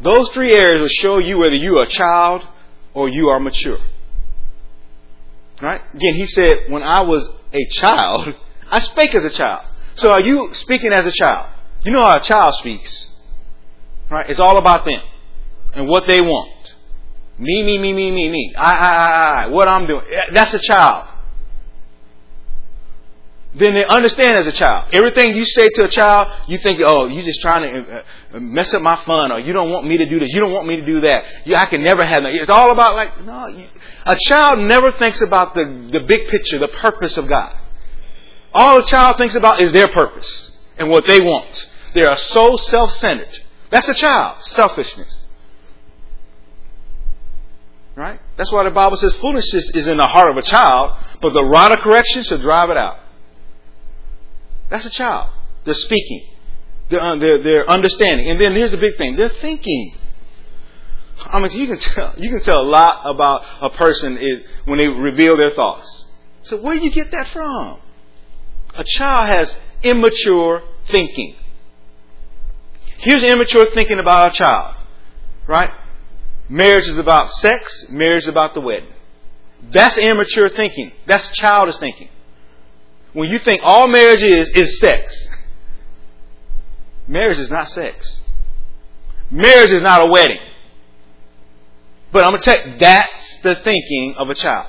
Those 0.00 0.28
three 0.30 0.52
areas 0.52 0.80
will 0.80 0.88
show 0.88 1.18
you 1.18 1.38
whether 1.38 1.54
you 1.54 1.78
are 1.78 1.84
a 1.84 1.88
child 1.88 2.46
or 2.92 3.08
you 3.08 3.28
are 3.28 3.40
mature. 3.40 3.78
Right? 5.62 5.80
Again, 5.94 6.14
he 6.14 6.26
said, 6.26 6.64
when 6.68 6.82
I 6.82 7.02
was 7.02 7.30
a 7.52 7.64
child, 7.70 8.34
I 8.70 8.80
spake 8.80 9.14
as 9.14 9.24
a 9.24 9.30
child. 9.30 9.64
So 9.94 10.10
are 10.10 10.20
you 10.20 10.50
speaking 10.54 10.92
as 10.92 11.06
a 11.06 11.12
child? 11.12 11.48
You 11.84 11.92
know 11.92 12.02
how 12.02 12.16
a 12.16 12.20
child 12.20 12.54
speaks. 12.56 13.08
Right? 14.10 14.28
It's 14.28 14.40
all 14.40 14.58
about 14.58 14.84
them 14.84 15.00
and 15.74 15.88
what 15.88 16.06
they 16.06 16.20
want. 16.20 16.51
Me, 17.38 17.62
me, 17.62 17.78
me, 17.78 17.92
me, 17.92 18.10
me, 18.10 18.28
me. 18.28 18.54
I, 18.56 18.76
I, 18.76 18.94
I, 18.94 19.44
I. 19.44 19.46
What 19.48 19.68
I'm 19.68 19.86
doing. 19.86 20.04
That's 20.32 20.54
a 20.54 20.58
child. 20.58 21.08
Then 23.54 23.74
they 23.74 23.84
understand 23.84 24.38
as 24.38 24.46
a 24.46 24.52
child. 24.52 24.88
Everything 24.94 25.36
you 25.36 25.44
say 25.44 25.68
to 25.68 25.84
a 25.84 25.88
child, 25.88 26.28
you 26.48 26.56
think, 26.56 26.80
oh, 26.80 27.06
you're 27.06 27.22
just 27.22 27.42
trying 27.42 27.70
to 27.70 28.04
uh, 28.32 28.40
mess 28.40 28.72
up 28.72 28.80
my 28.80 28.96
fun, 29.04 29.30
or 29.30 29.40
you 29.40 29.52
don't 29.52 29.70
want 29.70 29.86
me 29.86 29.98
to 29.98 30.08
do 30.08 30.18
this, 30.18 30.30
you 30.32 30.40
don't 30.40 30.52
want 30.52 30.66
me 30.66 30.76
to 30.76 30.86
do 30.86 31.00
that. 31.00 31.24
Yeah, 31.44 31.60
I 31.60 31.66
can 31.66 31.82
never 31.82 32.02
have 32.02 32.22
that. 32.22 32.34
It's 32.34 32.48
all 32.48 32.70
about 32.70 32.94
like, 32.94 33.22
no, 33.24 33.54
a 34.06 34.16
child 34.26 34.60
never 34.60 34.90
thinks 34.92 35.20
about 35.20 35.52
the, 35.54 35.88
the 35.92 36.00
big 36.00 36.28
picture, 36.28 36.58
the 36.58 36.68
purpose 36.68 37.18
of 37.18 37.28
God. 37.28 37.54
All 38.54 38.78
a 38.78 38.86
child 38.86 39.18
thinks 39.18 39.34
about 39.34 39.60
is 39.60 39.70
their 39.72 39.88
purpose 39.88 40.58
and 40.78 40.88
what 40.88 41.06
they 41.06 41.20
want. 41.20 41.70
They 41.92 42.04
are 42.04 42.16
so 42.16 42.56
self-centered. 42.56 43.38
That's 43.68 43.88
a 43.88 43.94
child, 43.94 44.40
selfishness. 44.42 45.21
Right? 47.94 48.20
That's 48.36 48.50
why 48.50 48.64
the 48.64 48.70
Bible 48.70 48.96
says 48.96 49.12
foolishness 49.14 49.70
is 49.74 49.86
in 49.86 49.98
the 49.98 50.06
heart 50.06 50.30
of 50.30 50.36
a 50.36 50.42
child, 50.42 50.96
but 51.20 51.34
the 51.34 51.44
rod 51.44 51.72
of 51.72 51.80
correction 51.80 52.22
should 52.22 52.40
drive 52.40 52.70
it 52.70 52.76
out. 52.76 52.98
That's 54.70 54.86
a 54.86 54.90
child. 54.90 55.30
They're 55.64 55.74
speaking. 55.74 56.26
They're, 56.88 57.00
uh, 57.00 57.16
they're, 57.16 57.42
they're 57.42 57.68
understanding. 57.68 58.28
And 58.28 58.40
then 58.40 58.52
here's 58.52 58.70
the 58.70 58.78
big 58.78 58.96
thing. 58.96 59.16
They're 59.16 59.28
thinking. 59.28 59.94
I 61.18 61.40
mean, 61.40 61.52
you 61.52 61.66
can 61.66 61.78
tell, 61.78 62.14
you 62.16 62.30
can 62.30 62.40
tell 62.40 62.60
a 62.60 62.64
lot 62.64 63.02
about 63.04 63.42
a 63.60 63.70
person 63.70 64.16
is, 64.16 64.42
when 64.64 64.78
they 64.78 64.88
reveal 64.88 65.36
their 65.36 65.50
thoughts. 65.50 66.06
So 66.42 66.60
where 66.60 66.76
do 66.76 66.84
you 66.84 66.90
get 66.90 67.10
that 67.12 67.28
from? 67.28 67.80
A 68.74 68.84
child 68.84 69.28
has 69.28 69.58
immature 69.82 70.62
thinking. 70.86 71.36
Here's 72.98 73.22
immature 73.22 73.66
thinking 73.66 73.98
about 73.98 74.32
a 74.32 74.34
child. 74.34 74.76
Right? 75.46 75.70
Marriage 76.48 76.88
is 76.88 76.98
about 76.98 77.30
sex. 77.30 77.86
Marriage 77.88 78.24
is 78.24 78.28
about 78.28 78.54
the 78.54 78.60
wedding. 78.60 78.92
That's 79.70 79.96
immature 79.96 80.48
thinking. 80.48 80.92
That's 81.06 81.30
childish 81.30 81.76
thinking. 81.76 82.08
When 83.12 83.28
you 83.30 83.38
think 83.38 83.60
all 83.62 83.88
marriage 83.88 84.22
is, 84.22 84.50
is 84.50 84.78
sex. 84.78 85.28
Marriage 87.06 87.38
is 87.38 87.50
not 87.50 87.68
sex. 87.68 88.20
Marriage 89.30 89.70
is 89.70 89.82
not 89.82 90.06
a 90.06 90.10
wedding. 90.10 90.40
But 92.10 92.24
I'm 92.24 92.32
going 92.32 92.42
to 92.42 92.44
tell 92.44 92.68
you, 92.68 92.78
that's 92.78 93.38
the 93.42 93.54
thinking 93.56 94.14
of 94.16 94.28
a 94.28 94.34
child. 94.34 94.66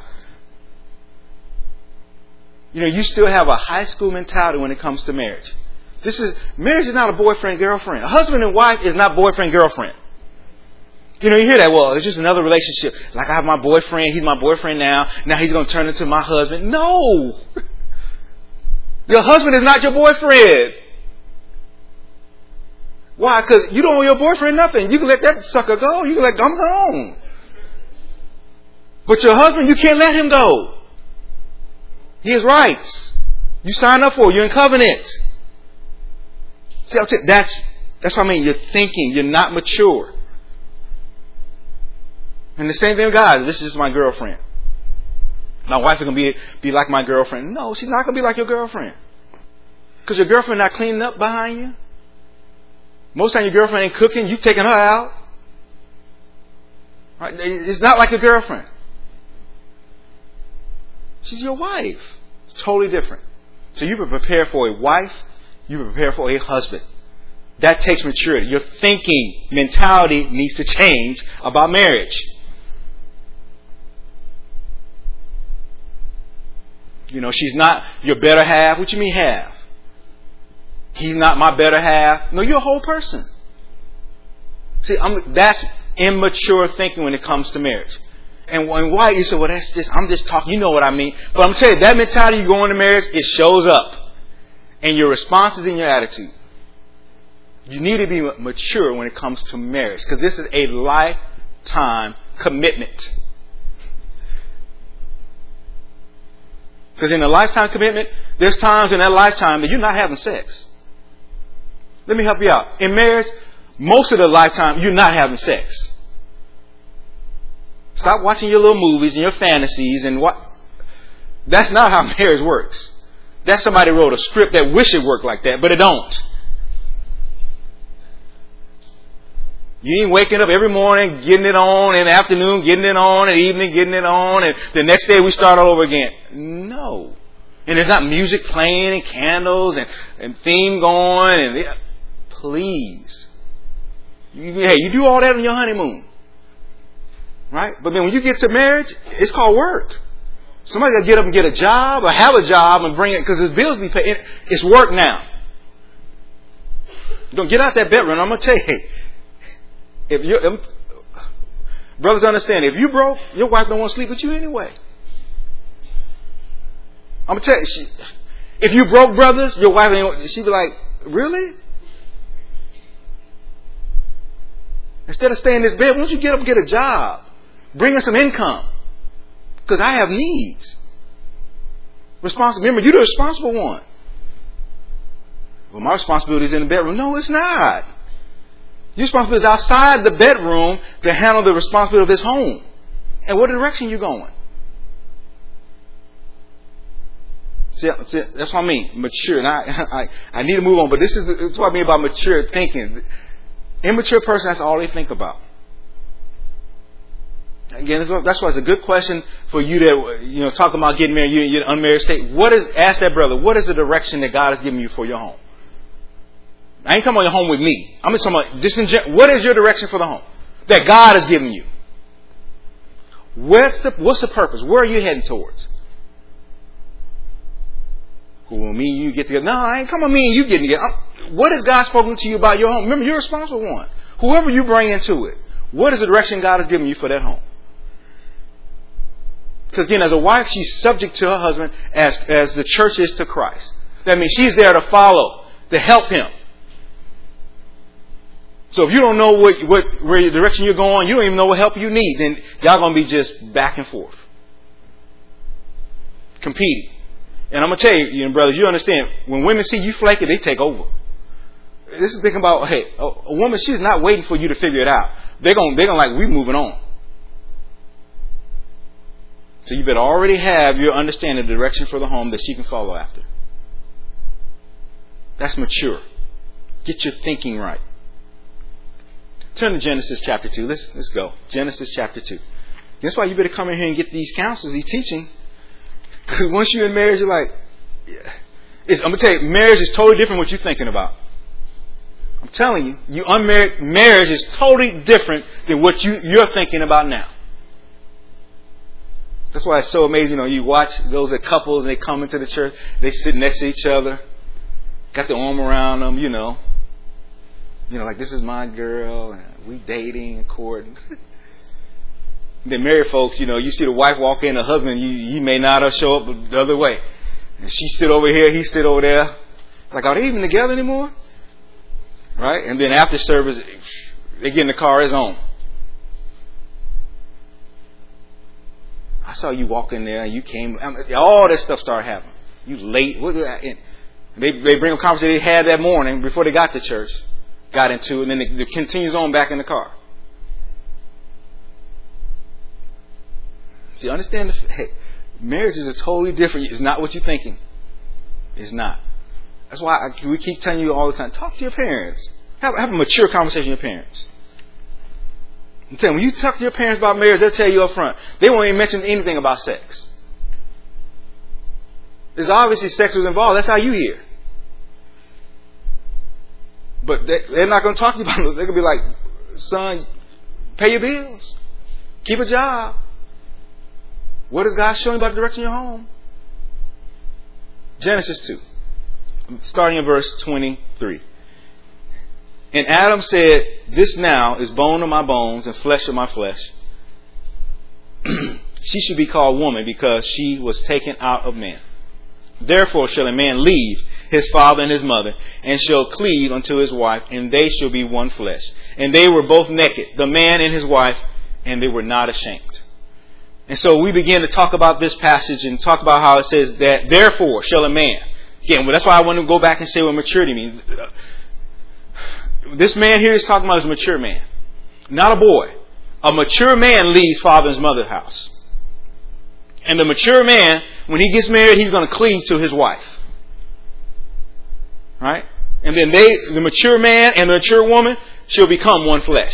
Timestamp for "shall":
393.07-393.27, 395.79-396.09, 397.69-397.89, 407.63-407.85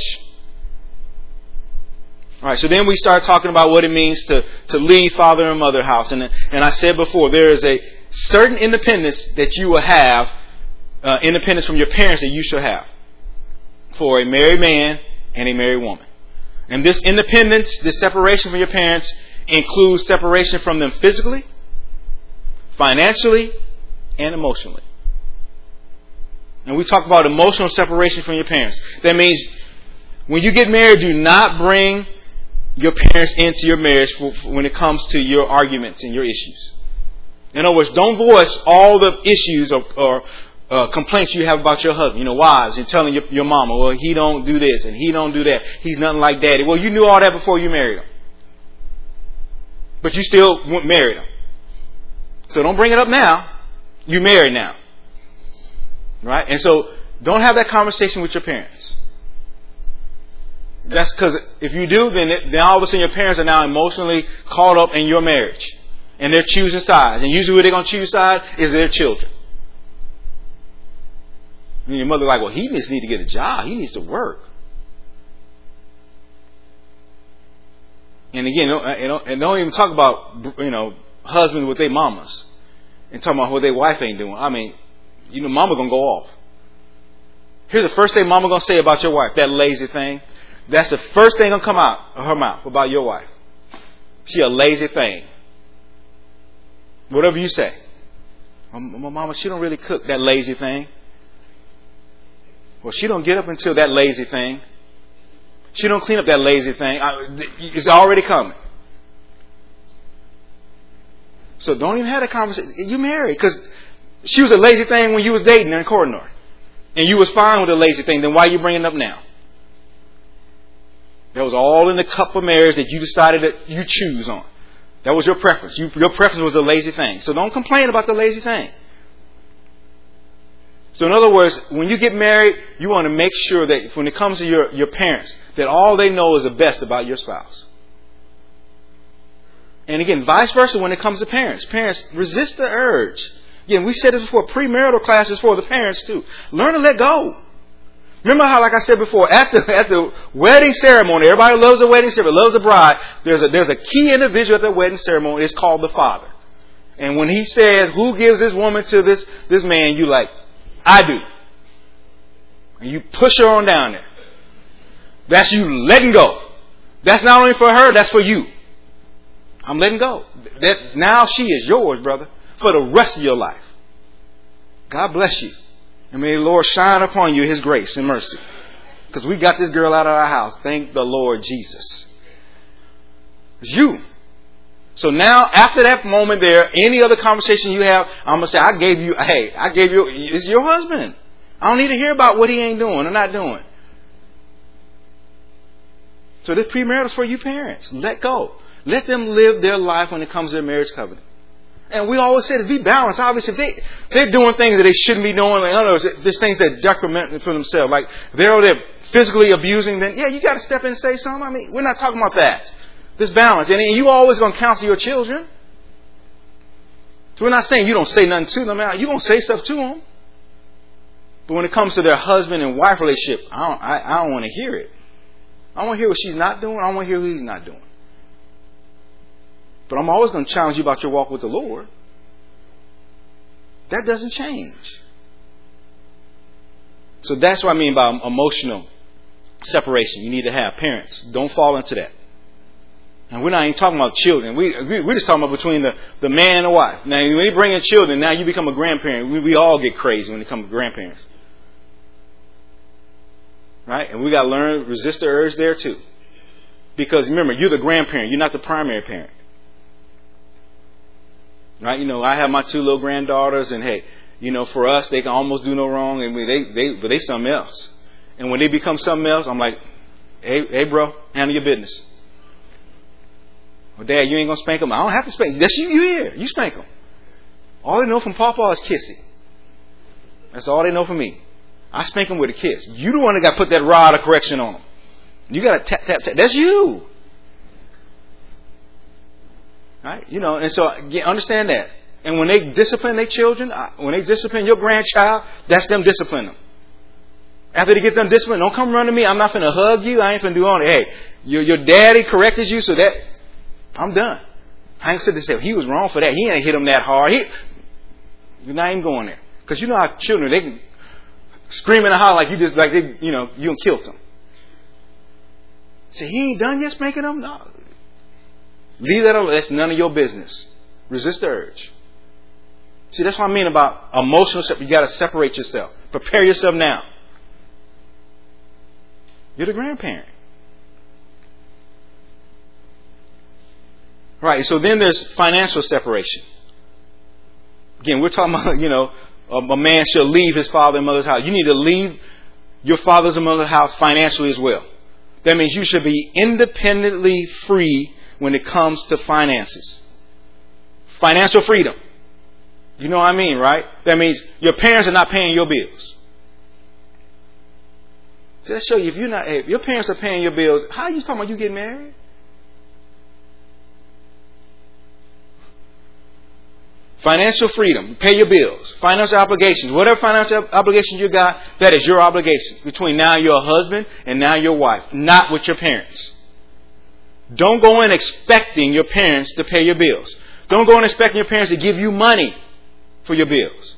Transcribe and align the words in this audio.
All 2.41 2.49
right, 2.49 2.57
so 2.57 2.67
then 2.67 2.87
we 2.87 2.95
start 2.95 3.23
talking 3.23 3.51
about 3.51 3.69
what 3.69 3.83
it 3.83 3.91
means 3.91 4.23
to, 4.23 4.43
to 4.69 4.79
leave 4.79 5.13
father 5.13 5.49
and 5.51 5.59
mother 5.59 5.83
house. 5.83 6.11
And, 6.11 6.23
and 6.23 6.63
I 6.63 6.71
said 6.71 6.97
before, 6.97 7.29
there 7.29 7.51
is 7.51 7.63
a 7.63 7.79
certain 8.09 8.57
independence 8.57 9.27
that 9.35 9.55
you 9.57 9.69
will 9.69 9.81
have, 9.81 10.31
uh, 11.03 11.17
independence 11.21 11.65
from 11.65 11.77
your 11.77 11.89
parents 11.89 12.21
that 12.21 12.29
you 12.29 12.41
shall 12.41 12.61
have 12.61 12.87
for 13.97 14.21
a 14.21 14.25
married 14.25 14.59
man 14.59 14.99
and 15.35 15.47
a 15.49 15.53
married 15.53 15.83
woman. 15.83 16.05
And 16.69 16.83
this 16.83 17.01
independence, 17.03 17.77
this 17.79 17.99
separation 17.99 18.51
from 18.51 18.59
your 18.59 18.69
parents, 18.69 19.13
includes 19.47 20.07
separation 20.07 20.59
from 20.59 20.79
them 20.79 20.91
physically, 20.91 21.43
financially, 22.77 23.51
and 24.17 24.33
emotionally. 24.33 24.83
And 26.69 26.77
we 26.77 26.83
talk 26.83 27.07
about 27.07 27.25
emotional 27.25 27.67
separation 27.69 28.21
from 28.21 28.35
your 28.35 28.43
parents. 28.43 28.79
That 29.01 29.15
means 29.15 29.43
when 30.27 30.43
you 30.43 30.51
get 30.51 30.69
married, 30.69 30.99
do 30.99 31.13
not 31.13 31.57
bring 31.57 32.05
your 32.75 32.91
parents 32.91 33.33
into 33.37 33.65
your 33.65 33.77
marriage 33.77 34.13
when 34.45 34.67
it 34.67 34.75
comes 34.75 35.03
to 35.07 35.19
your 35.19 35.47
arguments 35.47 36.03
and 36.03 36.13
your 36.13 36.23
issues. 36.23 36.73
In 37.55 37.65
other 37.65 37.75
words, 37.75 37.89
don't 37.89 38.17
voice 38.17 38.55
all 38.67 38.99
the 38.99 39.19
issues 39.27 39.71
or, 39.71 39.83
or, 39.97 40.23
uh, 40.69 40.87
complaints 40.91 41.33
you 41.33 41.43
have 41.43 41.59
about 41.59 41.83
your 41.83 41.95
husband, 41.95 42.19
you 42.19 42.25
know, 42.25 42.35
wives, 42.35 42.77
and 42.77 42.87
telling 42.87 43.15
your, 43.15 43.25
your 43.29 43.45
mama, 43.45 43.75
well, 43.75 43.95
he 43.97 44.13
don't 44.13 44.45
do 44.45 44.59
this 44.59 44.85
and 44.85 44.95
he 44.95 45.11
don't 45.11 45.31
do 45.31 45.43
that. 45.45 45.63
He's 45.81 45.97
nothing 45.97 46.21
like 46.21 46.39
daddy. 46.39 46.63
Well, 46.63 46.77
you 46.77 46.91
knew 46.91 47.05
all 47.05 47.19
that 47.19 47.33
before 47.33 47.57
you 47.57 47.71
married 47.71 47.97
him. 47.97 48.05
But 50.03 50.13
you 50.13 50.21
still 50.21 50.63
married 50.83 51.17
him. 51.17 51.25
So 52.49 52.61
don't 52.61 52.75
bring 52.75 52.91
it 52.91 52.99
up 52.99 53.07
now. 53.07 53.49
You 54.05 54.21
married 54.21 54.53
now. 54.53 54.75
Right? 56.21 56.47
And 56.47 56.59
so 56.59 56.93
don't 57.21 57.41
have 57.41 57.55
that 57.55 57.67
conversation 57.67 58.21
with 58.21 58.33
your 58.33 58.43
parents. 58.43 58.95
That's 60.85 61.13
because 61.13 61.37
if 61.61 61.73
you 61.73 61.87
do, 61.87 62.09
then, 62.09 62.29
it, 62.29 62.51
then 62.51 62.61
all 62.61 62.77
of 62.77 62.83
a 62.83 62.87
sudden 62.87 63.01
your 63.01 63.09
parents 63.09 63.39
are 63.39 63.43
now 63.43 63.63
emotionally 63.63 64.25
caught 64.47 64.77
up 64.77 64.91
in 64.93 65.07
your 65.07 65.21
marriage. 65.21 65.75
And 66.17 66.33
they're 66.33 66.43
choosing 66.45 66.79
sides. 66.81 67.23
And 67.23 67.31
usually 67.31 67.55
where 67.55 67.63
they're 67.63 67.71
going 67.71 67.85
to 67.85 67.89
choose 67.89 68.11
sides 68.11 68.45
is 68.57 68.71
their 68.71 68.89
children. 68.89 69.31
And 71.87 71.97
your 71.97 72.05
mother 72.05 72.25
like, 72.25 72.41
well, 72.41 72.51
he 72.51 72.67
just 72.69 72.89
need 72.89 73.01
to 73.01 73.07
get 73.07 73.21
a 73.21 73.25
job. 73.25 73.65
He 73.65 73.75
needs 73.75 73.93
to 73.93 74.01
work. 74.01 74.49
And 78.33 78.45
again, 78.45 78.67
don't, 78.67 79.27
and 79.27 79.41
don't 79.41 79.59
even 79.59 79.71
talk 79.71 79.91
about 79.91 80.59
you 80.59 80.69
know 80.69 80.93
husbands 81.23 81.67
with 81.67 81.79
their 81.79 81.89
mamas 81.89 82.45
and 83.11 83.21
talking 83.23 83.39
about 83.39 83.51
what 83.51 83.63
their 83.63 83.73
wife 83.73 84.01
ain't 84.01 84.19
doing. 84.19 84.35
I 84.35 84.49
mean, 84.49 84.75
you 85.31 85.41
know, 85.41 85.49
mama 85.49 85.75
gonna 85.75 85.89
go 85.89 86.01
off. 86.01 86.29
Here's 87.67 87.83
the 87.83 87.95
first 87.95 88.13
thing 88.13 88.27
mama 88.27 88.47
gonna 88.47 88.61
say 88.61 88.77
about 88.79 89.03
your 89.03 89.11
wife, 89.11 89.31
that 89.35 89.49
lazy 89.49 89.87
thing. 89.87 90.21
That's 90.67 90.89
the 90.89 90.97
first 90.97 91.37
thing 91.37 91.49
gonna 91.49 91.63
come 91.63 91.77
out 91.77 92.15
of 92.15 92.25
her 92.25 92.35
mouth 92.35 92.65
about 92.65 92.89
your 92.89 93.03
wife. 93.03 93.27
She 94.25 94.41
a 94.41 94.49
lazy 94.49 94.87
thing. 94.87 95.25
Whatever 97.09 97.37
you 97.37 97.47
say. 97.47 97.73
Um, 98.71 99.01
My 99.01 99.09
mama, 99.09 99.33
she 99.33 99.49
don't 99.49 99.59
really 99.59 99.77
cook 99.77 100.05
that 100.07 100.21
lazy 100.21 100.53
thing. 100.53 100.87
Well, 102.83 102.91
she 102.91 103.07
don't 103.07 103.23
get 103.23 103.37
up 103.37 103.47
until 103.47 103.73
that 103.73 103.89
lazy 103.89 104.25
thing. 104.25 104.61
She 105.73 105.87
don't 105.87 106.01
clean 106.01 106.19
up 106.19 106.25
that 106.25 106.39
lazy 106.39 106.73
thing. 106.73 106.99
It's 107.59 107.87
already 107.87 108.21
coming. 108.21 108.53
So 111.59 111.77
don't 111.77 111.97
even 111.97 112.09
have 112.09 112.23
a 112.23 112.27
conversation. 112.27 112.71
You 112.77 112.97
married 112.97 113.35
because 113.35 113.55
she 114.25 114.41
was 114.41 114.51
a 114.51 114.57
lazy 114.57 114.83
thing 114.85 115.13
when 115.13 115.23
you 115.23 115.31
was 115.31 115.43
dating 115.43 115.73
and 115.73 115.85
courting 115.85 116.13
her, 116.13 116.29
and 116.95 117.07
you 117.07 117.17
was 117.17 117.29
fine 117.31 117.61
with 117.61 117.69
a 117.69 117.75
lazy 117.75 118.03
thing. 118.03 118.21
Then 118.21 118.33
why 118.33 118.47
are 118.47 118.49
you 118.49 118.59
bringing 118.59 118.81
it 118.81 118.85
up 118.85 118.93
now? 118.93 119.21
That 121.33 121.43
was 121.43 121.53
all 121.53 121.89
in 121.89 121.95
the 121.95 122.03
cup 122.03 122.35
of 122.35 122.43
marriage 122.43 122.75
that 122.75 122.89
you 122.89 122.99
decided 122.99 123.43
that 123.43 123.69
you 123.69 123.83
choose 123.85 124.27
on. 124.27 124.45
That 125.03 125.15
was 125.15 125.25
your 125.25 125.35
preference. 125.35 125.77
You, 125.77 125.91
your 125.95 126.09
preference 126.09 126.43
was 126.43 126.55
a 126.55 126.61
lazy 126.61 126.91
thing. 126.91 127.21
So 127.21 127.33
don't 127.33 127.53
complain 127.53 127.89
about 127.89 128.07
the 128.07 128.13
lazy 128.13 128.41
thing. 128.41 128.69
So 130.93 131.05
in 131.05 131.11
other 131.11 131.31
words, 131.31 131.57
when 131.69 131.89
you 131.89 131.97
get 131.97 132.13
married, 132.13 132.55
you 132.79 132.89
want 132.89 133.05
to 133.05 133.09
make 133.09 133.33
sure 133.33 133.65
that 133.65 133.95
when 133.95 134.07
it 134.07 134.15
comes 134.15 134.39
to 134.39 134.45
your, 134.45 134.73
your 134.73 134.87
parents, 134.87 135.35
that 135.55 135.67
all 135.67 135.95
they 135.95 136.09
know 136.09 136.35
is 136.35 136.43
the 136.43 136.49
best 136.49 136.81
about 136.81 137.05
your 137.05 137.15
spouse. 137.15 137.65
And 139.87 140.01
again, 140.01 140.25
vice 140.25 140.51
versa 140.51 140.77
when 140.79 140.91
it 140.91 140.99
comes 140.99 141.19
to 141.19 141.25
parents. 141.25 141.63
Parents, 141.65 142.03
resist 142.13 142.57
the 142.57 142.63
urge. 142.67 143.31
Again, 143.69 143.85
we 143.85 143.93
said 143.93 144.15
this 144.15 144.23
before, 144.23 144.47
premarital 144.47 145.03
classes 145.03 145.39
for 145.39 145.55
the 145.55 145.61
parents 145.61 146.01
too. 146.01 146.23
Learn 146.51 146.73
to 146.73 146.79
let 146.79 146.97
go. 146.97 147.39
Remember 148.23 148.43
how, 148.43 148.61
like 148.61 148.73
I 148.73 148.79
said 148.79 148.97
before, 148.97 149.31
at 149.31 149.51
the, 149.51 149.59
at 149.77 149.89
the 149.89 150.11
wedding 150.33 150.73
ceremony, 150.73 151.27
everybody 151.27 151.55
loves 151.55 151.79
the 151.79 151.85
wedding 151.85 152.09
ceremony, 152.09 152.35
loves 152.35 152.53
the 152.53 152.61
bride. 152.61 152.99
There's 153.23 153.43
a, 153.43 153.47
there's 153.47 153.69
a 153.69 153.75
key 153.75 154.11
individual 154.11 154.55
at 154.55 154.63
the 154.63 154.71
wedding 154.71 154.97
ceremony. 154.97 155.45
It's 155.45 155.53
called 155.53 155.81
the 155.81 155.89
father. 155.89 156.27
And 156.97 157.15
when 157.15 157.29
he 157.29 157.45
says, 157.45 157.93
who 157.93 158.17
gives 158.17 158.39
this 158.39 158.55
woman 158.55 158.85
to 158.85 159.03
this, 159.03 159.23
this 159.49 159.63
man, 159.63 159.95
you 159.95 160.07
like, 160.07 160.29
I 160.83 161.03
do. 161.03 161.19
And 162.79 162.89
you 162.89 163.01
push 163.01 163.37
her 163.37 163.47
on 163.47 163.65
down 163.65 163.91
there. 163.91 164.05
That's 165.27 165.51
you 165.51 165.85
letting 165.85 166.11
go. 166.11 166.41
That's 167.03 167.21
not 167.21 167.39
only 167.39 167.53
for 167.53 167.69
her, 167.69 167.93
that's 167.93 168.09
for 168.09 168.19
you. 168.19 168.47
I'm 169.63 169.77
letting 169.77 169.99
go. 169.99 170.25
That 170.59 170.95
now 170.95 171.27
she 171.27 171.43
is 171.43 171.67
yours, 171.69 172.01
brother, 172.01 172.27
for 172.59 172.71
the 172.71 172.81
rest 172.81 173.17
of 173.17 173.23
your 173.23 173.35
life. 173.35 173.61
God 174.89 175.13
bless 175.13 175.41
you. 175.41 175.51
And 176.11 176.21
may 176.21 176.35
the 176.35 176.41
Lord 176.41 176.65
shine 176.65 177.01
upon 177.01 177.35
you 177.35 177.43
His 177.43 177.61
grace 177.61 177.97
and 177.97 178.07
mercy. 178.07 178.37
Because 179.07 179.25
we 179.25 179.37
got 179.37 179.57
this 179.59 179.69
girl 179.69 179.93
out 179.93 180.05
of 180.05 180.13
our 180.13 180.27
house. 180.27 180.57
Thank 180.61 180.93
the 180.93 181.05
Lord 181.05 181.43
Jesus. 181.43 182.05
It's 183.61 183.71
you. 183.71 183.99
So 184.95 185.09
now, 185.09 185.49
after 185.53 185.83
that 185.83 186.05
moment 186.05 186.41
there, 186.41 186.69
any 186.73 187.01
other 187.01 187.15
conversation 187.15 187.71
you 187.71 187.81
have, 187.81 188.07
I'm 188.25 188.37
gonna 188.37 188.47
say, 188.47 188.59
I 188.59 188.77
gave 188.77 188.99
you, 188.99 189.15
hey, 189.17 189.53
I 189.53 189.69
gave 189.69 189.91
you, 189.91 190.07
it's 190.09 190.47
your 190.47 190.61
husband. 190.61 191.15
I 191.61 191.69
don't 191.69 191.77
need 191.77 191.87
to 191.87 191.95
hear 191.95 192.11
about 192.11 192.37
what 192.37 192.49
he 192.49 192.59
ain't 192.59 192.79
doing 192.79 193.05
or 193.05 193.09
not 193.09 193.31
doing. 193.31 193.63
So 196.43 196.55
this 196.55 196.67
premarital 196.67 197.05
is 197.05 197.13
for 197.13 197.23
you 197.23 197.37
parents. 197.37 197.93
Let 197.93 198.21
go. 198.21 198.55
Let 198.85 199.07
them 199.07 199.29
live 199.29 199.61
their 199.61 199.77
life 199.77 200.11
when 200.11 200.21
it 200.21 200.29
comes 200.29 200.49
to 200.49 200.55
their 200.55 200.63
marriage 200.63 200.91
covenant. 200.93 201.25
And 201.91 202.07
we 202.07 202.17
always 202.17 202.45
say 202.45 202.57
to 202.57 202.67
be 202.67 202.77
balanced. 202.77 203.19
Obviously, 203.19 203.55
they, 203.55 203.71
they're 204.11 204.31
doing 204.31 204.53
things 204.53 204.77
that 204.77 204.83
they 204.83 204.93
shouldn't 204.93 205.23
be 205.23 205.33
doing, 205.33 205.61
like, 205.61 205.71
in 205.71 205.75
other 205.75 205.93
words, 205.93 206.05
there's 206.23 206.39
things 206.39 206.59
that 206.59 206.81
detriment 206.81 207.41
for 207.41 207.51
themselves. 207.51 207.89
Like, 207.89 208.07
they're, 208.35 208.61
they're 208.61 208.81
physically 209.11 209.51
abusing, 209.51 209.99
then 209.99 210.15
yeah, 210.15 210.27
you 210.27 210.39
got 210.39 210.53
to 210.53 210.59
step 210.59 210.81
in 210.81 210.89
and 210.89 210.97
say 210.97 211.15
something. 211.15 211.41
I 211.41 211.49
mean, 211.49 211.71
we're 211.71 211.81
not 211.81 211.97
talking 211.97 212.19
about 212.19 212.35
that. 212.35 212.71
This 213.17 213.31
balance. 213.31 213.69
And 213.69 213.81
you 213.95 214.07
always 214.07 214.37
going 214.37 214.53
to 214.53 214.57
counsel 214.57 214.85
your 214.85 214.95
children. 214.95 215.47
So 217.35 217.45
we're 217.45 217.51
not 217.51 217.65
saying 217.65 217.87
you 217.87 217.93
don't 217.93 218.07
say 218.07 218.25
nothing 218.25 218.47
to 218.47 218.65
them. 218.65 218.79
You're 218.99 219.13
to 219.13 219.19
say 219.19 219.39
stuff 219.39 219.63
to 219.63 219.75
them. 219.75 220.01
But 221.47 221.53
when 221.55 221.65
it 221.65 221.71
comes 221.71 221.95
to 221.95 222.03
their 222.03 222.15
husband 222.15 222.61
and 222.61 222.77
wife 222.77 223.01
relationship, 223.01 223.45
I 223.51 223.67
don't, 223.67 223.81
I, 223.81 224.01
I 224.03 224.23
don't 224.23 224.33
want 224.33 224.45
to 224.45 224.51
hear 224.51 224.75
it. 224.75 224.91
I 225.75 225.87
want 225.87 225.97
to 225.97 226.01
hear 226.01 226.09
what 226.09 226.19
she's 226.19 226.35
not 226.35 226.61
doing. 226.61 226.77
I 226.77 226.93
want 226.93 226.99
to 226.99 227.05
hear 227.05 227.19
what 227.19 227.27
he's 227.27 227.41
not 227.41 227.65
doing. 227.65 227.81
But 229.89 229.97
I'm 229.97 230.09
always 230.09 230.31
going 230.31 230.45
to 230.45 230.53
challenge 230.53 230.77
you 230.77 230.83
about 230.83 231.03
your 231.03 231.11
walk 231.11 231.31
with 231.31 231.41
the 231.41 231.47
Lord. 231.47 231.87
That 233.89 234.03
doesn't 234.05 234.29
change. 234.29 235.01
So 237.23 237.35
that's 237.35 237.63
what 237.63 237.75
I 237.75 237.79
mean 237.79 237.95
by 237.95 238.09
emotional 238.23 238.87
separation. 239.63 240.23
You 240.23 240.29
need 240.29 240.43
to 240.43 240.51
have 240.51 240.75
parents. 240.75 241.21
Don't 241.31 241.51
fall 241.51 241.75
into 241.75 241.95
that. 241.95 242.11
And 243.31 243.43
we're 243.43 243.49
not 243.49 243.63
even 243.63 243.77
talking 243.77 243.97
about 243.97 244.15
children. 244.15 244.55
We, 244.55 244.71
we're 245.01 245.13
just 245.13 245.27
talking 245.27 245.43
about 245.43 245.55
between 245.55 245.81
the, 245.81 245.95
the 246.21 246.29
man 246.29 246.57
and 246.57 246.65
the 246.67 246.71
wife. 246.71 247.05
Now, 247.05 247.17
when 247.17 247.45
you 247.45 247.51
bring 247.51 247.73
in 247.73 247.81
children, 247.81 248.19
now 248.19 248.31
you 248.31 248.45
become 248.45 248.67
a 248.67 248.73
grandparent. 248.73 249.29
We, 249.29 249.39
we 249.39 249.55
all 249.55 249.77
get 249.79 249.95
crazy 249.97 250.31
when 250.31 250.41
it 250.41 250.47
comes 250.47 250.65
to 250.65 250.69
grandparents. 250.69 251.21
Right? 253.85 254.09
And 254.09 254.23
we 254.23 254.31
got 254.31 254.43
to 254.43 254.47
learn, 254.47 254.87
resist 254.87 255.19
the 255.19 255.27
urge 255.27 255.55
there 255.55 255.75
too. 255.75 255.97
Because 256.95 257.29
remember, 257.29 257.53
you're 257.53 257.69
the 257.69 257.77
grandparent. 257.77 258.29
You're 258.29 258.39
not 258.39 258.51
the 258.51 258.59
primary 258.59 259.01
parent. 259.01 259.31
Right? 261.81 261.99
You 261.99 262.05
know, 262.05 262.21
I 262.23 262.35
have 262.35 262.49
my 262.49 262.61
two 262.63 262.81
little 262.81 262.99
granddaughters, 262.99 263.71
and 263.71 263.83
hey, 263.83 264.03
you 264.39 264.51
know, 264.51 264.65
for 264.65 264.87
us, 264.87 265.09
they 265.09 265.21
can 265.21 265.31
almost 265.31 265.63
do 265.63 265.75
no 265.75 265.87
wrong, 265.87 266.21
and 266.21 266.35
we, 266.35 266.45
they, 266.45 266.63
they, 266.73 266.95
but 266.95 267.09
they 267.09 267.19
something 267.19 267.51
else. 267.51 267.89
And 268.37 268.49
when 268.49 268.59
they 268.59 268.67
become 268.67 268.97
something 268.97 269.27
else, 269.27 269.47
I'm 269.47 269.59
like, 269.59 269.75
hey, 270.41 270.65
hey, 270.69 270.85
bro, 270.85 271.13
handle 271.33 271.53
your 271.53 271.63
business. 271.63 272.05
Well, 273.97 274.07
Dad, 274.07 274.23
you 274.27 274.37
ain't 274.37 274.47
gonna 274.47 274.57
spank 274.57 274.79
them. 274.79 274.93
I 274.93 274.97
don't 274.97 275.11
have 275.11 275.25
to 275.25 275.31
spank. 275.31 275.59
That's 275.59 275.77
you. 275.77 275.89
You 275.89 276.01
here? 276.01 276.35
You 276.35 276.47
spank 276.47 276.75
them. 276.75 276.85
All 277.83 278.01
they 278.01 278.07
know 278.07 278.21
from 278.21 278.33
Papa 278.33 278.61
is 278.71 278.79
kissing. 278.79 279.21
That's 280.53 280.67
all 280.67 280.83
they 280.83 280.91
know 280.91 281.05
from 281.05 281.17
me. 281.17 281.41
I 281.91 282.03
spank 282.05 282.29
them 282.29 282.37
with 282.37 282.49
a 282.49 282.53
kiss. 282.53 282.87
You 282.87 283.11
the 283.11 283.19
one 283.19 283.35
that 283.35 283.41
got 283.41 283.51
to 283.51 283.57
put 283.57 283.69
that 283.71 283.83
rod 283.83 284.15
of 284.15 284.21
correction 284.21 284.59
on 284.59 284.73
them. 284.73 284.81
You 285.49 285.61
got 285.61 285.79
to 285.79 285.83
tap 285.83 286.05
tap 286.05 286.19
tap. 286.19 286.35
That's 286.37 286.53
you. 286.53 287.03
Right? 290.03 290.29
You 290.29 290.39
know, 290.39 290.55
and 290.55 290.71
so 290.71 290.87
understand 290.87 291.69
that. 291.69 291.89
And 292.23 292.37
when 292.37 292.47
they 292.47 292.71
discipline 292.71 293.15
their 293.15 293.25
children, 293.25 293.71
when 293.97 294.11
they 294.11 294.23
discipline 294.23 294.65
your 294.65 294.75
grandchild, 294.75 295.43
that's 295.67 295.87
them 295.87 296.03
disciplining 296.03 296.47
them. 296.47 296.55
After 297.73 297.93
they 297.93 297.99
get 297.99 298.15
them 298.15 298.29
disciplined, 298.29 298.61
don't 298.61 298.73
come 298.73 298.91
run 298.91 299.05
to 299.05 299.11
me. 299.11 299.25
I'm 299.25 299.37
not 299.37 299.53
going 299.53 299.61
to 299.63 299.71
hug 299.71 300.03
you. 300.03 300.21
I 300.21 300.33
ain't 300.33 300.41
going 300.41 300.53
to 300.53 300.59
do 300.59 300.65
all 300.65 300.79
that. 300.79 300.85
Hey, 300.85 301.05
your, 301.45 301.61
your 301.61 301.85
daddy 301.85 302.23
corrected 302.23 302.69
you, 302.69 302.81
so 302.81 302.95
that 302.95 303.13
I'm 303.95 304.13
done. 304.13 304.41
I 305.01 305.13
ain't 305.13 305.21
said 305.21 305.35
to 305.35 305.41
say 305.41 305.59
he 305.59 305.73
was 305.73 305.85
wrong 305.85 306.09
for 306.09 306.21
that. 306.21 306.33
He 306.33 306.49
ain't 306.49 306.63
hit 306.63 306.75
him 306.75 306.85
that 306.85 307.03
hard. 307.03 307.31
He, 307.31 307.43
you're 308.65 308.75
not 308.75 308.91
even 308.91 309.03
going 309.03 309.27
there. 309.27 309.39
Because 309.61 309.79
you 309.79 309.87
know 309.87 309.95
how 309.95 310.07
children, 310.17 310.51
they 310.51 310.61
can 310.61 310.79
scream 311.69 312.05
and 312.05 312.13
holler 312.13 312.35
like 312.35 312.49
you 312.49 312.57
just, 312.57 312.75
like 312.75 312.91
they, 312.91 313.17
you 313.21 313.31
know, 313.31 313.49
you 313.55 313.75
killed 313.81 314.03
them. 314.03 314.17
Say, 316.11 316.27
he 316.27 316.51
ain't 316.51 316.59
done 316.59 316.81
yet 316.81 316.91
spanking 316.91 317.21
them? 317.21 317.39
No. 317.39 317.61
Leave 318.99 319.23
that 319.23 319.35
alone. 319.35 319.53
That's 319.53 319.71
none 319.71 319.91
of 319.91 319.97
your 319.97 320.11
business. 320.11 320.67
Resist 321.09 321.41
the 321.41 321.47
urge. 321.47 321.91
See, 323.11 323.23
that's 323.23 323.37
what 323.37 323.49
I 323.49 323.53
mean 323.53 323.67
about 323.67 324.13
emotional. 324.13 324.63
You 324.79 324.87
got 324.87 325.01
to 325.01 325.07
separate 325.07 325.57
yourself. 325.57 325.91
Prepare 326.11 326.43
yourself 326.43 326.75
now. 326.75 327.03
You're 329.57 329.67
the 329.67 329.73
grandparent. 329.73 330.27
Right. 334.41 334.65
So 334.65 334.79
then 334.79 334.99
there's 334.99 335.21
financial 335.33 335.81
separation. 335.81 336.43
Again, 338.01 338.21
we're 338.21 338.29
talking 338.29 338.53
about, 338.55 338.79
you 338.79 338.89
know, 338.89 339.11
a, 339.49 339.75
man 339.75 340.05
should 340.07 340.25
leave 340.25 340.55
his 340.55 340.67
father 340.69 340.97
and 340.97 341.05
mother's 341.05 341.25
house. 341.25 341.39
You 341.43 341.51
need 341.51 341.63
to 341.63 341.73
leave 341.73 342.19
your 342.83 342.97
father's 342.97 343.35
and 343.35 343.45
mother's 343.45 343.67
house 343.67 343.93
financially 343.95 344.51
as 344.51 344.59
well. 344.59 344.85
That 345.43 345.57
means 345.57 345.73
you 345.73 345.83
should 345.83 346.03
be 346.03 346.31
independently 346.35 347.45
free 347.65 348.13
when 348.39 348.55
it 348.55 348.65
comes 348.65 349.01
to 349.03 349.17
finances. 349.17 350.01
Financial 351.19 351.61
freedom. 351.61 351.95
You 352.97 353.07
know 353.07 353.19
what 353.19 353.33
I 353.33 353.35
mean, 353.35 353.57
right? 353.57 353.85
That 354.05 354.17
means 354.17 354.41
your 354.59 354.73
parents 354.73 355.07
are 355.07 355.11
not 355.11 355.29
paying 355.29 355.53
your 355.53 355.67
bills. 355.67 356.15
So 358.63 358.73
that 358.73 358.83
show 358.83 358.97
you 358.97 359.09
if 359.09 359.15
you're 359.15 359.29
not 359.29 359.47
if 359.47 359.67
your 359.67 359.79
parents 359.79 360.09
are 360.09 360.15
paying 360.15 360.43
your 360.43 360.51
bills, 360.51 360.83
how 360.91 361.03
are 361.03 361.11
you 361.11 361.21
talking 361.21 361.35
about 361.35 361.49
you 361.49 361.57
getting 361.57 361.75
married? 361.75 362.13
Financial 367.19 367.67
freedom, 367.69 368.15
pay 368.15 368.37
your 368.37 368.45
bills, 368.45 368.95
financial 369.01 369.37
obligations, 369.37 369.91
whatever 369.91 370.19
financial 370.21 370.65
obligations 370.71 371.19
you 371.19 371.27
got, 371.27 371.59
that 371.79 371.93
is 371.93 372.05
your 372.05 372.21
obligation 372.21 372.77
between 372.85 373.17
now 373.17 373.35
your 373.35 373.61
husband 373.61 374.05
and 374.25 374.39
now 374.39 374.55
your 374.55 374.77
wife, 374.77 375.03
not 375.11 375.51
with 375.51 375.67
your 375.67 375.75
parents. 375.75 376.33
Don't 377.53 377.81
go 377.81 378.01
in 378.01 378.11
expecting 378.11 378.93
your 378.93 379.05
parents 379.05 379.53
to 379.53 379.63
pay 379.63 379.83
your 379.83 379.95
bills. 379.95 380.35
Don't 380.67 380.85
go 380.85 380.97
in 380.97 381.03
expecting 381.03 381.37
your 381.37 381.47
parents 381.47 381.71
to 381.71 381.77
give 381.77 381.97
you 381.97 382.11
money 382.11 382.55
for 383.23 383.33
your 383.33 383.47
bills. 383.47 383.95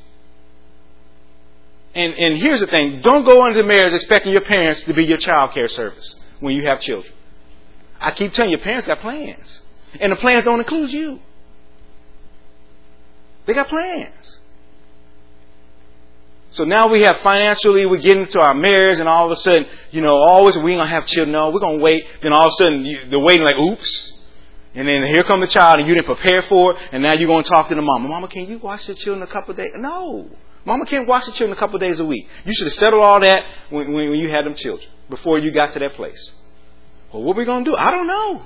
And, 1.93 2.13
and 2.13 2.37
here's 2.37 2.61
the 2.61 2.67
thing 2.67 3.01
don't 3.01 3.25
go 3.25 3.45
into 3.47 3.63
marriage 3.63 3.93
expecting 3.93 4.31
your 4.31 4.41
parents 4.41 4.83
to 4.83 4.93
be 4.93 5.05
your 5.05 5.17
child 5.17 5.51
care 5.51 5.67
service 5.67 6.15
when 6.39 6.55
you 6.55 6.63
have 6.63 6.79
children. 6.79 7.13
I 7.99 8.11
keep 8.11 8.33
telling 8.33 8.51
you, 8.51 8.57
your 8.57 8.63
parents 8.63 8.87
got 8.87 8.99
plans. 8.99 9.61
And 9.99 10.11
the 10.11 10.15
plans 10.15 10.45
don't 10.45 10.59
include 10.59 10.91
you. 10.91 11.19
They 13.45 13.53
got 13.53 13.67
plans. 13.67 14.39
So 16.51 16.65
now 16.65 16.89
we 16.89 17.01
have 17.01 17.17
financially, 17.19 17.85
we 17.85 17.99
get 17.99 18.17
into 18.17 18.39
our 18.41 18.53
marriage, 18.53 18.99
and 18.99 19.07
all 19.07 19.25
of 19.25 19.31
a 19.31 19.37
sudden, 19.37 19.65
you 19.89 20.01
know, 20.01 20.15
always 20.15 20.57
we 20.57 20.73
ain't 20.73 20.79
gonna 20.79 20.89
have 20.89 21.05
children. 21.05 21.31
No, 21.31 21.49
we're 21.49 21.61
gonna 21.61 21.79
wait. 21.79 22.05
Then 22.21 22.33
all 22.33 22.47
of 22.47 22.53
a 22.53 22.63
sudden, 22.63 22.85
you, 22.85 22.99
they're 23.09 23.19
waiting 23.19 23.45
like, 23.45 23.55
oops. 23.55 24.19
And 24.75 24.85
then 24.85 25.03
here 25.03 25.23
come 25.23 25.39
the 25.39 25.47
child, 25.47 25.79
and 25.79 25.87
you 25.87 25.95
didn't 25.95 26.07
prepare 26.07 26.41
for 26.43 26.73
it, 26.73 26.79
and 26.91 27.03
now 27.03 27.13
you're 27.13 27.27
gonna 27.27 27.43
talk 27.43 27.69
to 27.69 27.75
the 27.75 27.81
mama. 27.81 28.09
Mama, 28.09 28.27
can 28.27 28.47
you 28.47 28.57
watch 28.57 28.85
the 28.85 28.95
children 28.95 29.23
a 29.23 29.31
couple 29.31 29.53
days? 29.53 29.71
No, 29.75 30.29
mama 30.65 30.85
can't 30.85 31.07
watch 31.07 31.25
the 31.25 31.31
children 31.31 31.55
a 31.55 31.59
couple 31.59 31.79
days 31.79 32.01
a 32.01 32.05
week. 32.05 32.27
You 32.43 32.53
should 32.53 32.67
have 32.67 32.73
settled 32.73 33.01
all 33.01 33.21
that 33.21 33.45
when, 33.69 33.93
when, 33.93 34.09
when 34.09 34.19
you 34.19 34.29
had 34.29 34.45
them 34.45 34.55
children 34.55 34.89
before 35.09 35.39
you 35.39 35.51
got 35.51 35.71
to 35.73 35.79
that 35.79 35.93
place. 35.93 36.31
Well, 37.13 37.23
what 37.23 37.37
are 37.37 37.39
we 37.39 37.45
gonna 37.45 37.63
do? 37.63 37.77
I 37.77 37.91
don't 37.91 38.07
know. 38.07 38.43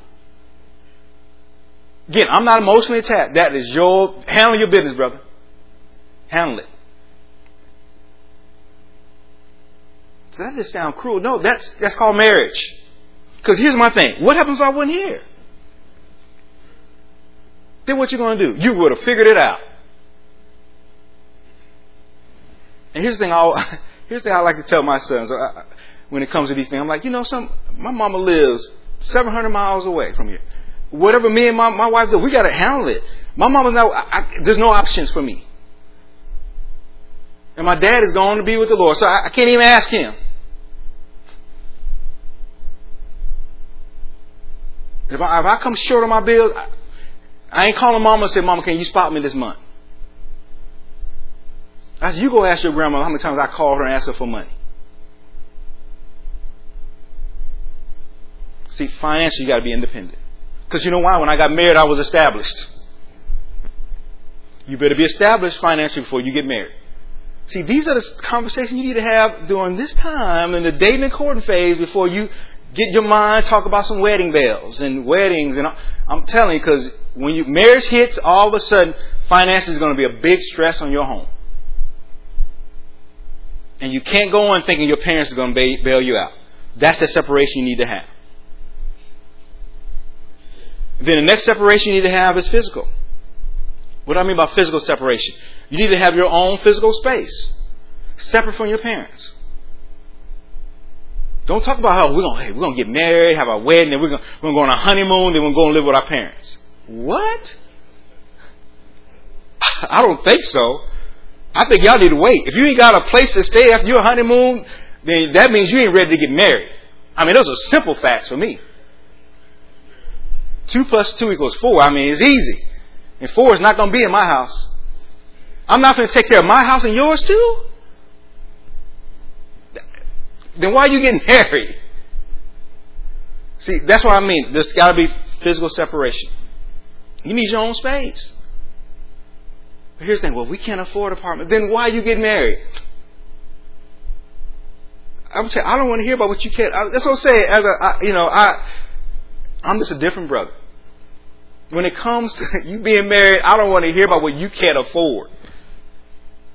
Again, 2.07 2.27
I'm 2.29 2.45
not 2.45 2.61
emotionally 2.61 2.99
attacked. 2.99 3.33
That 3.33 3.55
is 3.55 3.73
your 3.73 4.21
handle 4.27 4.59
your 4.59 4.69
business, 4.69 4.93
brother. 4.93 5.21
Handle 6.27 6.59
it. 6.59 6.67
That 10.43 10.55
just 10.55 10.71
sounds 10.71 10.95
cruel. 10.97 11.19
No, 11.19 11.37
that's 11.37 11.69
that's 11.79 11.95
called 11.95 12.17
marriage. 12.17 12.73
Because 13.37 13.57
here's 13.57 13.75
my 13.75 13.89
thing. 13.89 14.23
What 14.23 14.37
happens 14.37 14.59
if 14.59 14.65
I 14.65 14.69
wasn't 14.69 14.91
here? 14.91 15.21
Then 17.85 17.97
what 17.97 18.11
you 18.11 18.17
gonna 18.17 18.39
do? 18.39 18.55
You 18.57 18.73
would 18.73 18.91
have 18.91 19.01
figured 19.01 19.27
it 19.27 19.37
out. 19.37 19.59
And 22.93 23.03
here's 23.03 23.17
the 23.17 23.25
thing. 23.25 23.33
I 23.33 23.79
here's 24.07 24.23
the 24.23 24.29
thing 24.29 24.37
I 24.37 24.41
like 24.41 24.57
to 24.57 24.63
tell 24.63 24.83
my 24.83 24.99
sons 24.99 25.31
I, 25.31 25.63
when 26.09 26.23
it 26.23 26.29
comes 26.29 26.49
to 26.49 26.55
these 26.55 26.67
things. 26.67 26.79
I'm 26.79 26.87
like, 26.87 27.05
you 27.05 27.11
know, 27.11 27.23
some 27.23 27.51
my 27.75 27.91
mama 27.91 28.17
lives 28.17 28.67
700 29.01 29.49
miles 29.49 29.85
away 29.85 30.13
from 30.13 30.27
here 30.27 30.41
whatever 30.89 31.29
me 31.29 31.47
and 31.47 31.57
my, 31.57 31.69
my 31.69 31.87
wife 31.87 32.09
do, 32.09 32.17
we 32.17 32.31
got 32.31 32.43
to 32.43 32.51
handle 32.51 32.87
it. 32.87 33.03
My 33.35 33.47
mama's 33.47 33.73
not, 33.73 34.27
there's 34.43 34.57
no 34.57 34.69
options 34.69 35.11
for 35.11 35.21
me. 35.21 35.45
And 37.57 37.65
my 37.65 37.75
dad 37.75 38.03
is 38.03 38.11
going 38.11 38.37
to 38.37 38.43
be 38.43 38.57
with 38.57 38.69
the 38.69 38.75
Lord, 38.75 38.97
so 38.97 39.05
I, 39.05 39.25
I 39.25 39.29
can't 39.29 39.49
even 39.49 39.61
ask 39.61 39.89
him. 39.89 40.13
If 45.09 45.21
I, 45.21 45.39
if 45.39 45.45
I 45.45 45.57
come 45.57 45.75
short 45.75 46.03
on 46.03 46.09
my 46.09 46.21
bills, 46.21 46.53
I 47.51 47.67
ain't 47.67 47.75
calling 47.75 48.01
mama 48.01 48.23
and 48.23 48.31
say, 48.31 48.41
Mama, 48.41 48.63
can 48.63 48.77
you 48.79 48.85
spot 48.85 49.13
me 49.13 49.21
this 49.21 49.33
month? 49.33 49.59
I 52.01 52.11
said, 52.11 52.21
you 52.21 52.29
go 52.29 52.43
ask 52.43 52.63
your 52.63 52.73
grandma 52.73 53.01
how 53.03 53.09
many 53.09 53.19
times 53.19 53.37
I 53.37 53.47
called 53.47 53.77
her 53.77 53.85
and 53.85 53.93
asked 53.93 54.07
her 54.07 54.13
for 54.13 54.27
money. 54.27 54.49
See, 58.71 58.87
financially, 58.87 59.45
you 59.45 59.47
got 59.47 59.57
to 59.57 59.63
be 59.63 59.71
independent. 59.71 60.17
Because 60.65 60.83
you 60.83 60.91
know 60.91 60.99
why? 60.99 61.17
When 61.17 61.29
I 61.29 61.37
got 61.37 61.51
married, 61.51 61.77
I 61.77 61.85
was 61.85 61.99
established. 61.99 62.65
You 64.67 64.77
better 64.77 64.95
be 64.95 65.05
established 65.05 65.59
financially 65.59 66.01
before 66.01 66.21
you 66.21 66.33
get 66.33 66.45
married. 66.45 66.73
See, 67.47 67.61
these 67.61 67.87
are 67.87 67.93
the 67.93 68.03
conversations 68.23 68.71
you 68.71 68.87
need 68.87 68.95
to 68.95 69.01
have 69.01 69.47
during 69.47 69.77
this 69.77 69.93
time 69.93 70.55
in 70.55 70.63
the 70.63 70.71
dating 70.71 71.03
and 71.03 71.13
courting 71.13 71.43
phase 71.43 71.77
before 71.77 72.07
you 72.07 72.27
get 72.75 72.91
your 72.91 73.03
mind 73.03 73.45
talk 73.45 73.65
about 73.65 73.85
some 73.85 73.99
wedding 73.99 74.31
bells 74.31 74.81
and 74.81 75.05
weddings. 75.05 75.57
And 75.57 75.67
I'm 76.07 76.25
telling 76.25 76.55
you, 76.55 76.59
because 76.59 76.91
when 77.13 77.33
you 77.33 77.45
marriage 77.45 77.85
hits, 77.85 78.17
all 78.17 78.49
of 78.49 78.53
a 78.53 78.59
sudden, 78.59 78.93
finance 79.27 79.67
is 79.67 79.79
going 79.79 79.91
to 79.91 79.97
be 79.97 80.03
a 80.03 80.21
big 80.21 80.41
stress 80.41 80.81
on 80.81 80.91
your 80.91 81.03
home. 81.03 81.27
And 83.81 83.91
you 83.91 84.01
can't 84.01 84.31
go 84.31 84.47
on 84.47 84.63
thinking 84.63 84.87
your 84.87 84.97
parents 84.97 85.31
are 85.31 85.35
going 85.35 85.53
to 85.53 85.77
bail 85.83 86.01
you 86.01 86.17
out. 86.17 86.33
That's 86.77 86.99
the 86.99 87.07
separation 87.07 87.59
you 87.59 87.65
need 87.65 87.79
to 87.79 87.87
have. 87.87 88.05
Then 90.99 91.17
the 91.17 91.21
next 91.23 91.43
separation 91.43 91.93
you 91.93 92.01
need 92.01 92.07
to 92.07 92.15
have 92.15 92.37
is 92.37 92.47
physical. 92.47 92.87
What 94.05 94.13
do 94.13 94.19
I 94.19 94.23
mean 94.23 94.37
by 94.37 94.45
physical 94.47 94.79
separation? 94.79 95.35
You 95.69 95.79
need 95.79 95.89
to 95.89 95.97
have 95.97 96.15
your 96.15 96.27
own 96.27 96.57
physical 96.59 96.93
space, 96.93 97.53
separate 98.17 98.55
from 98.55 98.69
your 98.69 98.77
parents. 98.77 99.33
Don't 101.45 101.63
talk 101.63 101.77
about 101.77 101.93
how 101.93 102.15
we're 102.15 102.23
gonna 102.23 102.43
hey, 102.43 102.51
we're 102.51 102.61
gonna 102.61 102.75
get 102.75 102.87
married, 102.87 103.37
have 103.37 103.47
a 103.47 103.57
wedding, 103.59 103.93
and 103.93 104.01
we're 104.01 104.09
gonna 104.09 104.23
we're 104.41 104.49
gonna 104.49 104.53
go 104.53 104.61
on 104.61 104.69
a 104.69 104.75
honeymoon, 104.75 105.33
then 105.33 105.43
we're 105.43 105.53
gonna 105.53 105.73
live 105.73 105.85
with 105.85 105.95
our 105.95 106.05
parents. 106.05 106.57
What? 106.87 107.57
I 109.89 110.01
don't 110.01 110.23
think 110.23 110.43
so. 110.43 110.81
I 111.53 111.65
think 111.65 111.83
y'all 111.83 111.99
need 111.99 112.09
to 112.09 112.15
wait. 112.15 112.47
If 112.47 112.55
you 112.55 112.65
ain't 112.65 112.77
got 112.77 112.95
a 112.95 113.09
place 113.09 113.33
to 113.33 113.43
stay 113.43 113.71
after 113.71 113.87
your 113.87 114.01
honeymoon, 114.01 114.65
then 115.03 115.33
that 115.33 115.51
means 115.51 115.69
you 115.69 115.79
ain't 115.79 115.93
ready 115.93 116.11
to 116.11 116.17
get 116.17 116.31
married. 116.31 116.69
I 117.15 117.25
mean, 117.25 117.35
those 117.35 117.47
are 117.47 117.55
simple 117.69 117.95
facts 117.95 118.27
for 118.27 118.35
me. 118.35 118.59
Two 120.67 120.83
plus 120.85 121.13
two 121.13 121.31
equals 121.31 121.55
four. 121.55 121.79
I 121.81 121.91
mean, 121.91 122.11
it's 122.11 122.21
easy. 122.21 122.59
And 123.21 123.29
four 123.29 123.53
is 123.53 123.61
not 123.61 123.77
going 123.77 123.89
to 123.91 123.97
be 123.97 124.03
in 124.03 124.11
my 124.11 124.25
house. 124.25 124.69
I'm 125.67 125.79
not 125.79 125.95
going 125.95 126.07
to 126.07 126.13
take 126.13 126.27
care 126.27 126.39
of 126.39 126.45
my 126.45 126.63
house 126.63 126.83
and 126.83 126.93
yours 126.93 127.21
too? 127.21 127.57
Then 130.57 130.73
why 130.73 130.83
are 130.83 130.87
you 130.87 131.01
getting 131.01 131.21
married? 131.27 131.77
See, 133.59 133.79
that's 133.85 134.03
what 134.03 134.15
I 134.15 134.25
mean. 134.25 134.53
There's 134.53 134.71
got 134.73 134.89
to 134.89 134.93
be 134.93 135.07
physical 135.41 135.69
separation. 135.69 136.29
You 137.23 137.33
need 137.33 137.49
your 137.49 137.61
own 137.61 137.73
space. 137.73 138.33
But 139.97 140.05
here's 140.05 140.19
the 140.19 140.27
thing. 140.27 140.35
Well, 140.35 140.45
we 140.45 140.57
can't 140.57 140.81
afford 140.81 141.13
an 141.13 141.19
apartment. 141.19 141.49
Then 141.49 141.71
why 141.71 141.83
are 141.83 141.89
you 141.89 142.01
get 142.01 142.19
married? 142.19 142.59
I'm 145.33 145.49
saying 145.49 145.65
I 145.65 145.77
don't 145.77 145.89
want 145.89 145.99
to 145.99 146.05
hear 146.05 146.15
about 146.15 146.29
what 146.29 146.45
you 146.45 146.51
can't. 146.51 146.73
That's 146.73 147.05
what 147.05 147.11
I'm 147.11 147.17
saying. 147.17 147.45
As 147.47 147.63
a, 147.63 147.67
I, 147.67 148.01
you 148.01 148.13
know, 148.13 148.27
I, 148.27 148.65
I'm 149.63 149.79
just 149.79 149.91
a 149.91 149.99
different 149.99 150.29
brother. 150.29 150.51
When 151.69 151.85
it 151.85 151.95
comes 151.95 152.33
to 152.35 152.45
you 152.65 152.79
being 152.79 153.09
married, 153.09 153.41
I 153.41 153.57
don't 153.57 153.71
want 153.71 153.83
to 153.85 153.91
hear 153.91 154.05
about 154.05 154.21
what 154.21 154.35
you 154.35 154.49
can't 154.49 154.77
afford. 154.77 155.29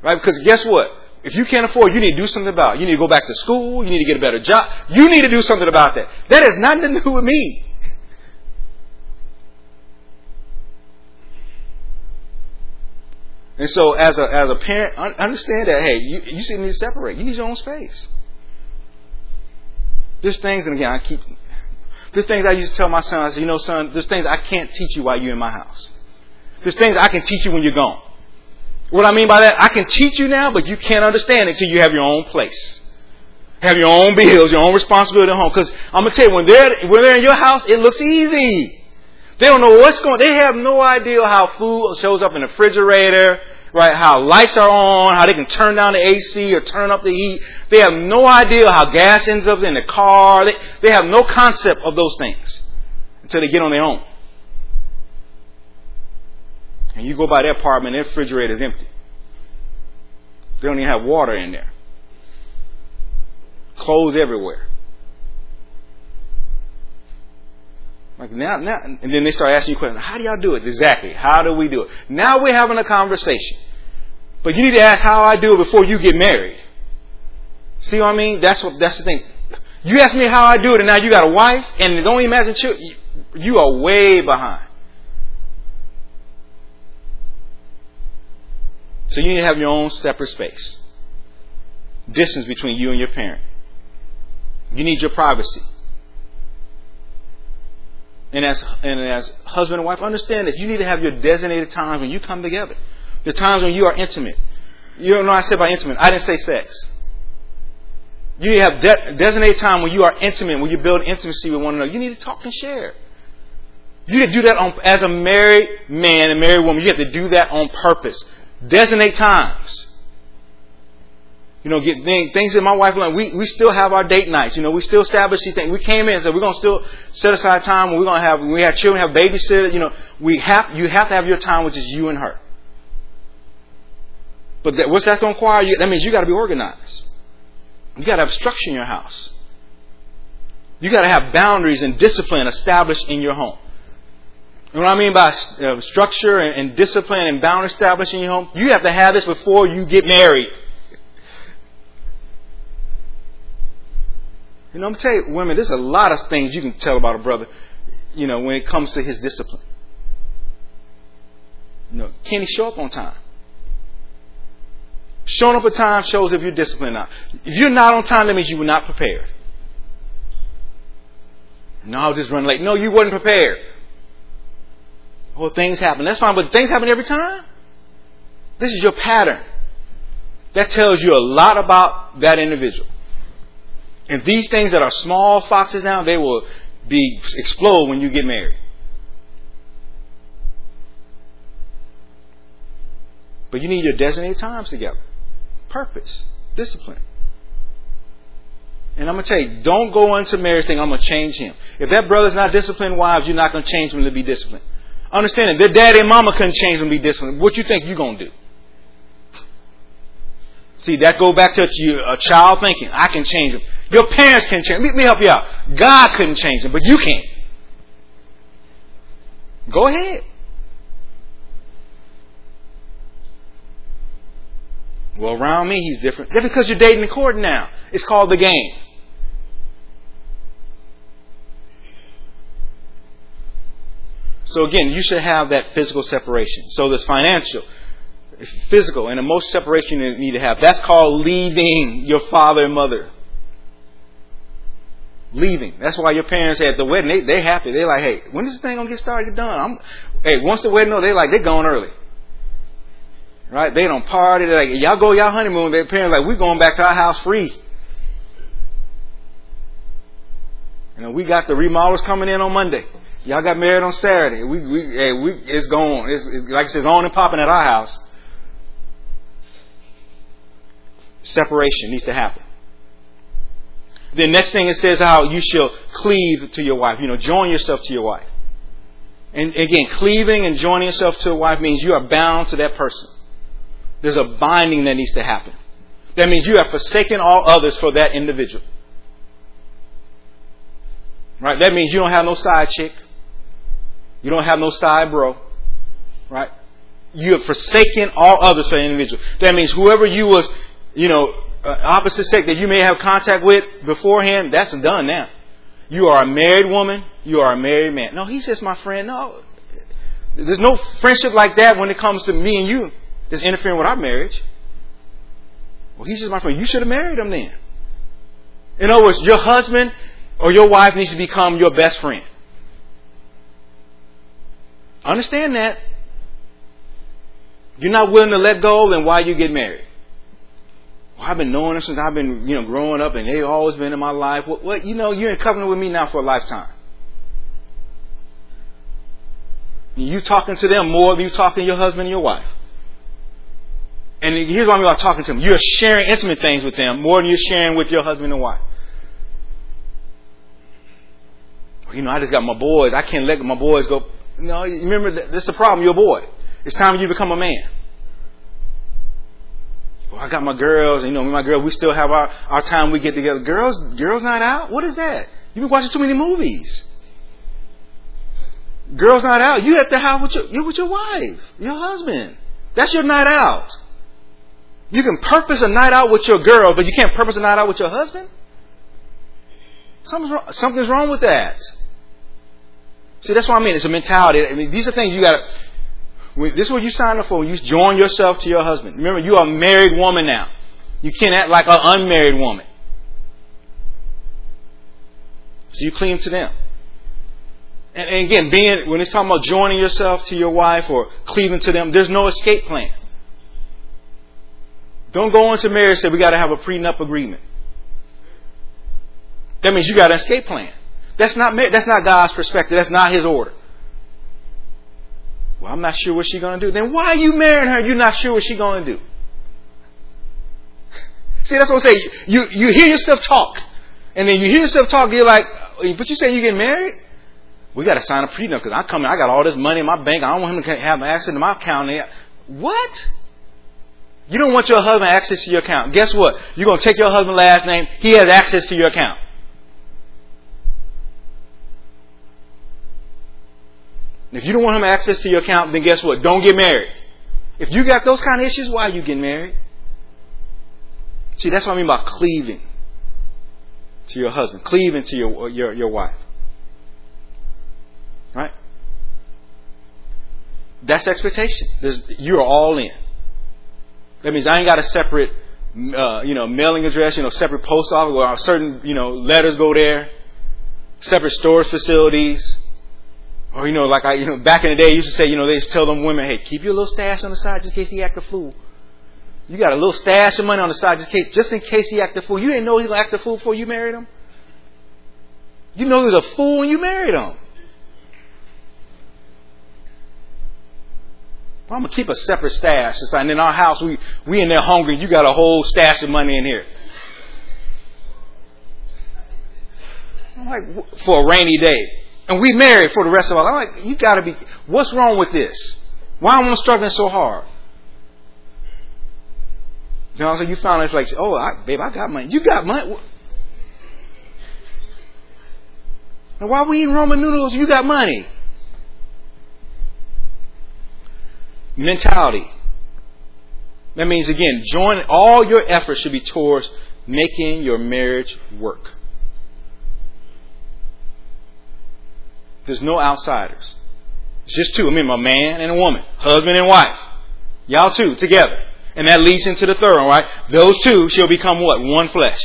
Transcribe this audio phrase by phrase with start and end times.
[0.03, 0.15] Right?
[0.15, 0.91] Because guess what?
[1.23, 2.81] If you can't afford, you need to do something about it.
[2.81, 3.85] You need to go back to school.
[3.85, 4.71] You need to get a better job.
[4.89, 6.09] You need to do something about that.
[6.29, 7.67] That has nothing to do with me.
[13.59, 17.19] And so, as a as a parent, understand that hey, you you need to separate.
[17.19, 18.09] You need your own space.
[20.23, 21.21] There's things, and again, I keep
[22.13, 23.23] there's things I used to tell my son.
[23.23, 25.51] I said, you know, son, there's things I can't teach you while you're in my
[25.51, 25.89] house.
[26.63, 28.01] There's things I can teach you when you're gone.
[28.91, 31.53] What I mean by that, I can teach you now, but you can't understand it
[31.53, 32.81] until you have your own place.
[33.63, 35.51] Have your own bills, your own responsibility at home.
[35.51, 38.79] Because I'm gonna tell you, when they're when they're in your house, it looks easy.
[39.39, 40.15] They don't know what's going.
[40.15, 40.19] On.
[40.19, 43.39] They have no idea how food shows up in the refrigerator,
[43.73, 43.95] right?
[43.95, 47.11] How lights are on, how they can turn down the AC or turn up the
[47.11, 47.43] heat.
[47.69, 50.45] They have no idea how gas ends up in the car.
[50.45, 52.63] They, they have no concept of those things
[53.23, 54.03] until they get on their own.
[57.01, 58.87] And you go by their apartment, their refrigerator is empty.
[60.61, 61.73] They don't even have water in there.
[63.79, 64.67] Clothes everywhere.
[68.19, 70.05] Like now, now, and then they start asking you questions.
[70.05, 70.67] How do y'all do it?
[70.67, 71.15] Exactly.
[71.15, 71.91] How do we do it?
[72.11, 73.57] Now we're having a conversation.
[74.43, 76.61] But you need to ask how I do it before you get married.
[77.79, 78.43] See what I mean?
[78.43, 79.23] That's what, that's the thing.
[79.85, 82.23] You ask me how I do it and now you got a wife and don't
[82.23, 82.95] imagine children.
[83.37, 84.67] You are way behind.
[89.11, 90.79] So you need to have your own separate space.
[92.11, 93.43] Distance between you and your parent.
[94.73, 95.63] You need your privacy.
[98.33, 100.57] And as, and as husband and wife, understand this.
[100.57, 102.77] You need to have your designated times when you come together.
[103.25, 104.37] The times when you are intimate.
[104.97, 105.97] You don't know I said by intimate.
[105.99, 106.89] I didn't say sex.
[108.39, 111.51] You need to have de- designated time when you are intimate, when you build intimacy
[111.51, 111.91] with one another.
[111.91, 112.95] You need to talk and share.
[114.07, 116.83] You need to do that on, as a married man and married woman.
[116.83, 118.25] You have to do that on purpose.
[118.67, 119.87] Designate times.
[121.63, 124.29] You know, get things, things that my wife and we, we still have our date
[124.29, 124.57] nights.
[124.57, 125.71] You know, we still establish these things.
[125.71, 128.27] We came in and said we're going to still set aside time we're going to
[128.27, 129.73] have, we have children, have babysitters.
[129.75, 132.39] You know, we have, you have to have your time, which is you and her.
[134.63, 135.77] But that, what's that going to require you?
[135.77, 137.03] That means you got to be organized.
[137.97, 139.31] You got to have structure in your house.
[140.81, 143.59] You got to have boundaries and discipline established in your home.
[144.73, 148.33] And what I mean by uh, structure and, and discipline and boundary establishing in your
[148.33, 150.49] home, you have to have this before you get married.
[154.73, 157.17] You know, I'm tell you, women, there's a lot of things you can tell about
[157.17, 157.49] a brother,
[158.15, 159.63] you know, when it comes to his discipline.
[161.91, 163.17] You know, can he show up on time?
[165.25, 167.11] Showing up on time shows if you're disciplined or not.
[167.45, 169.29] If you're not on time, that means you were not prepared.
[171.85, 172.61] No, I was just running late.
[172.61, 173.59] No, you wasn't prepared.
[175.41, 176.05] Well, things happen.
[176.05, 177.47] That's fine, but things happen every time.
[178.59, 179.43] This is your pattern.
[180.53, 182.87] That tells you a lot about that individual.
[184.11, 186.47] And these things that are small foxes now, they will
[186.87, 188.59] be explode when you get married.
[193.51, 194.99] But you need your designated times together.
[195.71, 196.23] Purpose.
[196.55, 197.01] Discipline.
[198.99, 201.37] And I'm going to tell you, don't go into marriage thinking, I'm going to change
[201.37, 201.55] him.
[201.79, 204.65] If that brother's not disciplined, wives, you're not going to change him to be disciplined.
[205.13, 207.41] Understand that their daddy and mama couldn't change them be disciplined.
[207.41, 208.31] What you think you're going to do?
[210.79, 213.63] See, that go back to a child thinking, I can change them.
[213.91, 214.79] Your parents can change.
[214.79, 214.85] them.
[214.85, 215.47] Let me help you out.
[215.77, 217.23] God couldn't change them, but you can.
[219.71, 220.23] Go ahead.
[225.19, 226.31] Well, around me, he's different.
[226.31, 227.69] That's because you're dating and court now.
[227.93, 228.75] It's called the game.
[234.51, 236.71] So again, you should have that physical separation.
[236.71, 237.63] So there's financial,
[238.69, 240.61] physical, and emotional separation you need to have.
[240.61, 243.09] That's called leaving your father and mother.
[245.33, 245.75] Leaving.
[245.79, 247.71] That's why your parents at the wedding, they, they happy.
[247.71, 249.61] They're like, hey, when is this thing gonna get started, get done?
[249.61, 249.79] I'm,
[250.25, 251.91] hey, once the wedding, over, they're like, they're going early.
[253.53, 253.73] Right?
[253.73, 254.47] They don't party.
[254.47, 255.71] They're like, y'all go y'all honeymoon.
[255.71, 257.53] Their parents like, we're going back to our house free.
[260.97, 262.85] You know, we got the remodels coming in on Monday.
[263.25, 264.43] Y'all got married on Saturday.
[264.43, 266.11] We, we, hey, we, it's going.
[266.11, 267.99] It's, it's like it says, on and popping at our house.
[271.23, 272.43] Separation needs to happen.
[274.15, 276.99] The next thing it says how you shall cleave to your wife.
[277.01, 278.27] You know, join yourself to your wife.
[279.33, 282.75] And again, cleaving and joining yourself to a wife means you are bound to that
[282.75, 283.09] person.
[284.01, 285.53] There's a binding that needs to happen.
[286.17, 288.65] That means you have forsaken all others for that individual.
[291.41, 291.61] Right?
[291.61, 292.93] That means you don't have no side chick.
[294.23, 295.37] You don't have no side bro.
[296.29, 296.51] Right?
[297.13, 299.23] You have forsaken all others for individual.
[299.41, 300.49] That means whoever you was,
[300.95, 305.29] you know, uh, opposite sex that you may have contact with beforehand, that's done now.
[305.89, 307.05] You are a married woman.
[307.25, 308.15] You are a married man.
[308.15, 309.09] No, he's just my friend.
[309.09, 309.43] No.
[310.37, 312.93] There's no friendship like that when it comes to me and you
[313.29, 314.43] that's interfering with our marriage.
[315.97, 316.59] Well, he's just my friend.
[316.59, 317.53] You should have married him then.
[318.79, 319.93] In other words, your husband
[320.39, 322.23] or your wife needs to become your best friend.
[325.05, 325.79] Understand that.
[327.79, 329.85] You're not willing to let go, then why you get married?
[331.17, 333.77] Well, I've been knowing them since I've been, you know, growing up, and they've always
[333.77, 334.47] been in my life.
[334.47, 336.69] What, what you know, you're in covenant with me now for a lifetime.
[339.97, 342.47] You talking to them more than you talking to your husband and your wife.
[344.23, 345.41] And here's what I mean by talking to them.
[345.41, 348.61] You're sharing intimate things with them more than you're sharing with your husband and wife.
[351.93, 352.93] You know, I just got my boys.
[352.93, 354.05] I can't let my boys go.
[354.41, 355.83] No, remember, this is the problem.
[355.85, 356.27] You're a boy.
[356.65, 357.69] It's time you become a man.
[360.11, 362.63] Well, I got my girls, and you know, my girl, we still have our, our
[362.63, 363.41] time we get together.
[363.41, 364.71] Girls, girls night out?
[364.71, 365.29] What is that?
[365.55, 366.85] You've been watching too many movies.
[368.97, 369.63] Girls night out.
[369.63, 372.37] You at the house with your, you're with your wife, your husband.
[372.75, 373.69] That's your night out.
[374.91, 377.59] You can purpose a night out with your girl, but you can't purpose a night
[377.59, 378.29] out with your husband?
[380.03, 381.57] Something's wrong, something's wrong with that.
[383.21, 383.75] See, that's what I mean.
[383.75, 384.47] It's a mentality.
[384.47, 386.51] I mean, these are things you got to.
[386.53, 387.41] This is what you sign up for.
[387.41, 388.97] when You join yourself to your husband.
[388.97, 390.49] Remember, you are a married woman now.
[391.03, 392.67] You can't act like an unmarried woman.
[395.71, 396.53] So you cleave to them.
[397.95, 401.61] And, and again, being when it's talking about joining yourself to your wife or cleaving
[401.61, 402.93] to them, there's no escape plan.
[405.13, 407.43] Don't go into marriage and say we got to have a prenup agreement.
[409.63, 410.73] That means you got an escape plan.
[411.21, 412.77] That's not that's not God's perspective.
[412.77, 413.53] That's not His order.
[415.61, 416.73] Well, I'm not sure what she's going to do.
[416.73, 417.81] Then why are you marrying her?
[417.87, 419.01] You're not sure what she's going to do.
[421.45, 421.99] See, that's what I'm saying.
[422.27, 423.61] You you hear yourself talk,
[424.17, 425.13] and then you hear yourself talk.
[425.13, 426.95] You're like, uh, but you say you get married.
[427.75, 429.81] We got to sign a prenup because I come in, I got all this money
[429.81, 430.23] in my bank.
[430.23, 431.91] I don't want him to have access to my account.
[432.47, 433.09] What?
[434.31, 435.93] You don't want your husband access to your account.
[435.93, 436.41] Guess what?
[436.57, 437.87] You're going to take your husband's last name.
[438.01, 439.21] He has access to your account.
[444.33, 446.23] If you don't want him access to your account, then guess what?
[446.23, 446.93] Don't get married.
[447.59, 449.55] If you got those kind of issues, why are you getting married?
[451.37, 452.61] See, that's what I mean by cleaving
[454.09, 456.15] to your husband, cleaving to your your, your wife.
[458.35, 458.53] Right?
[460.83, 461.67] That's expectation.
[461.81, 462.93] There's, you're all in.
[464.23, 465.31] That means I ain't got a separate,
[465.95, 469.57] uh, you know, mailing address, you know, separate post office where certain, you know, letters
[469.57, 470.11] go there,
[471.01, 472.59] separate storage facilities.
[473.53, 475.27] Or, you know, like I, you know, back in the day, I used to say,
[475.27, 477.63] you know, they used tell them women, hey, keep your little stash on the side
[477.63, 478.55] just in case he act a fool.
[479.49, 481.61] You got a little stash of money on the side just in case, just in
[481.61, 482.39] case he act a fool.
[482.39, 484.07] You didn't know he was act a fool before you married him.
[485.75, 487.37] You know he was a fool when you married him.
[491.69, 492.97] Well, I'm gonna keep a separate stash.
[493.01, 495.01] It's like in our house, we we in there hungry.
[495.01, 496.65] You got a whole stash of money in here.
[500.37, 502.00] I'm like for a rainy day,
[502.31, 503.69] and we married for the rest of our life.
[503.71, 504.37] I'm like, you got to be.
[504.67, 505.85] What's wrong with this?
[506.21, 507.45] Why am I struggling so hard?
[510.15, 512.31] You know, so you found it's like, oh, I, babe, I got money.
[512.31, 512.97] You got money.
[516.41, 517.53] Now, why are we eating Roman noodles?
[517.53, 518.25] You got money.
[521.77, 522.49] Mentality.
[523.97, 526.71] That means again, join all your efforts should be towards
[527.09, 529.00] making your marriage work.
[532.67, 533.75] There's no outsiders.
[534.47, 534.87] It's just two.
[534.87, 536.99] I mean, a man and a woman, husband and wife.
[537.67, 538.67] Y'all two together.
[538.97, 540.27] And that leads into the third one, right?
[540.49, 541.81] Those two shall become what?
[541.81, 542.41] One flesh.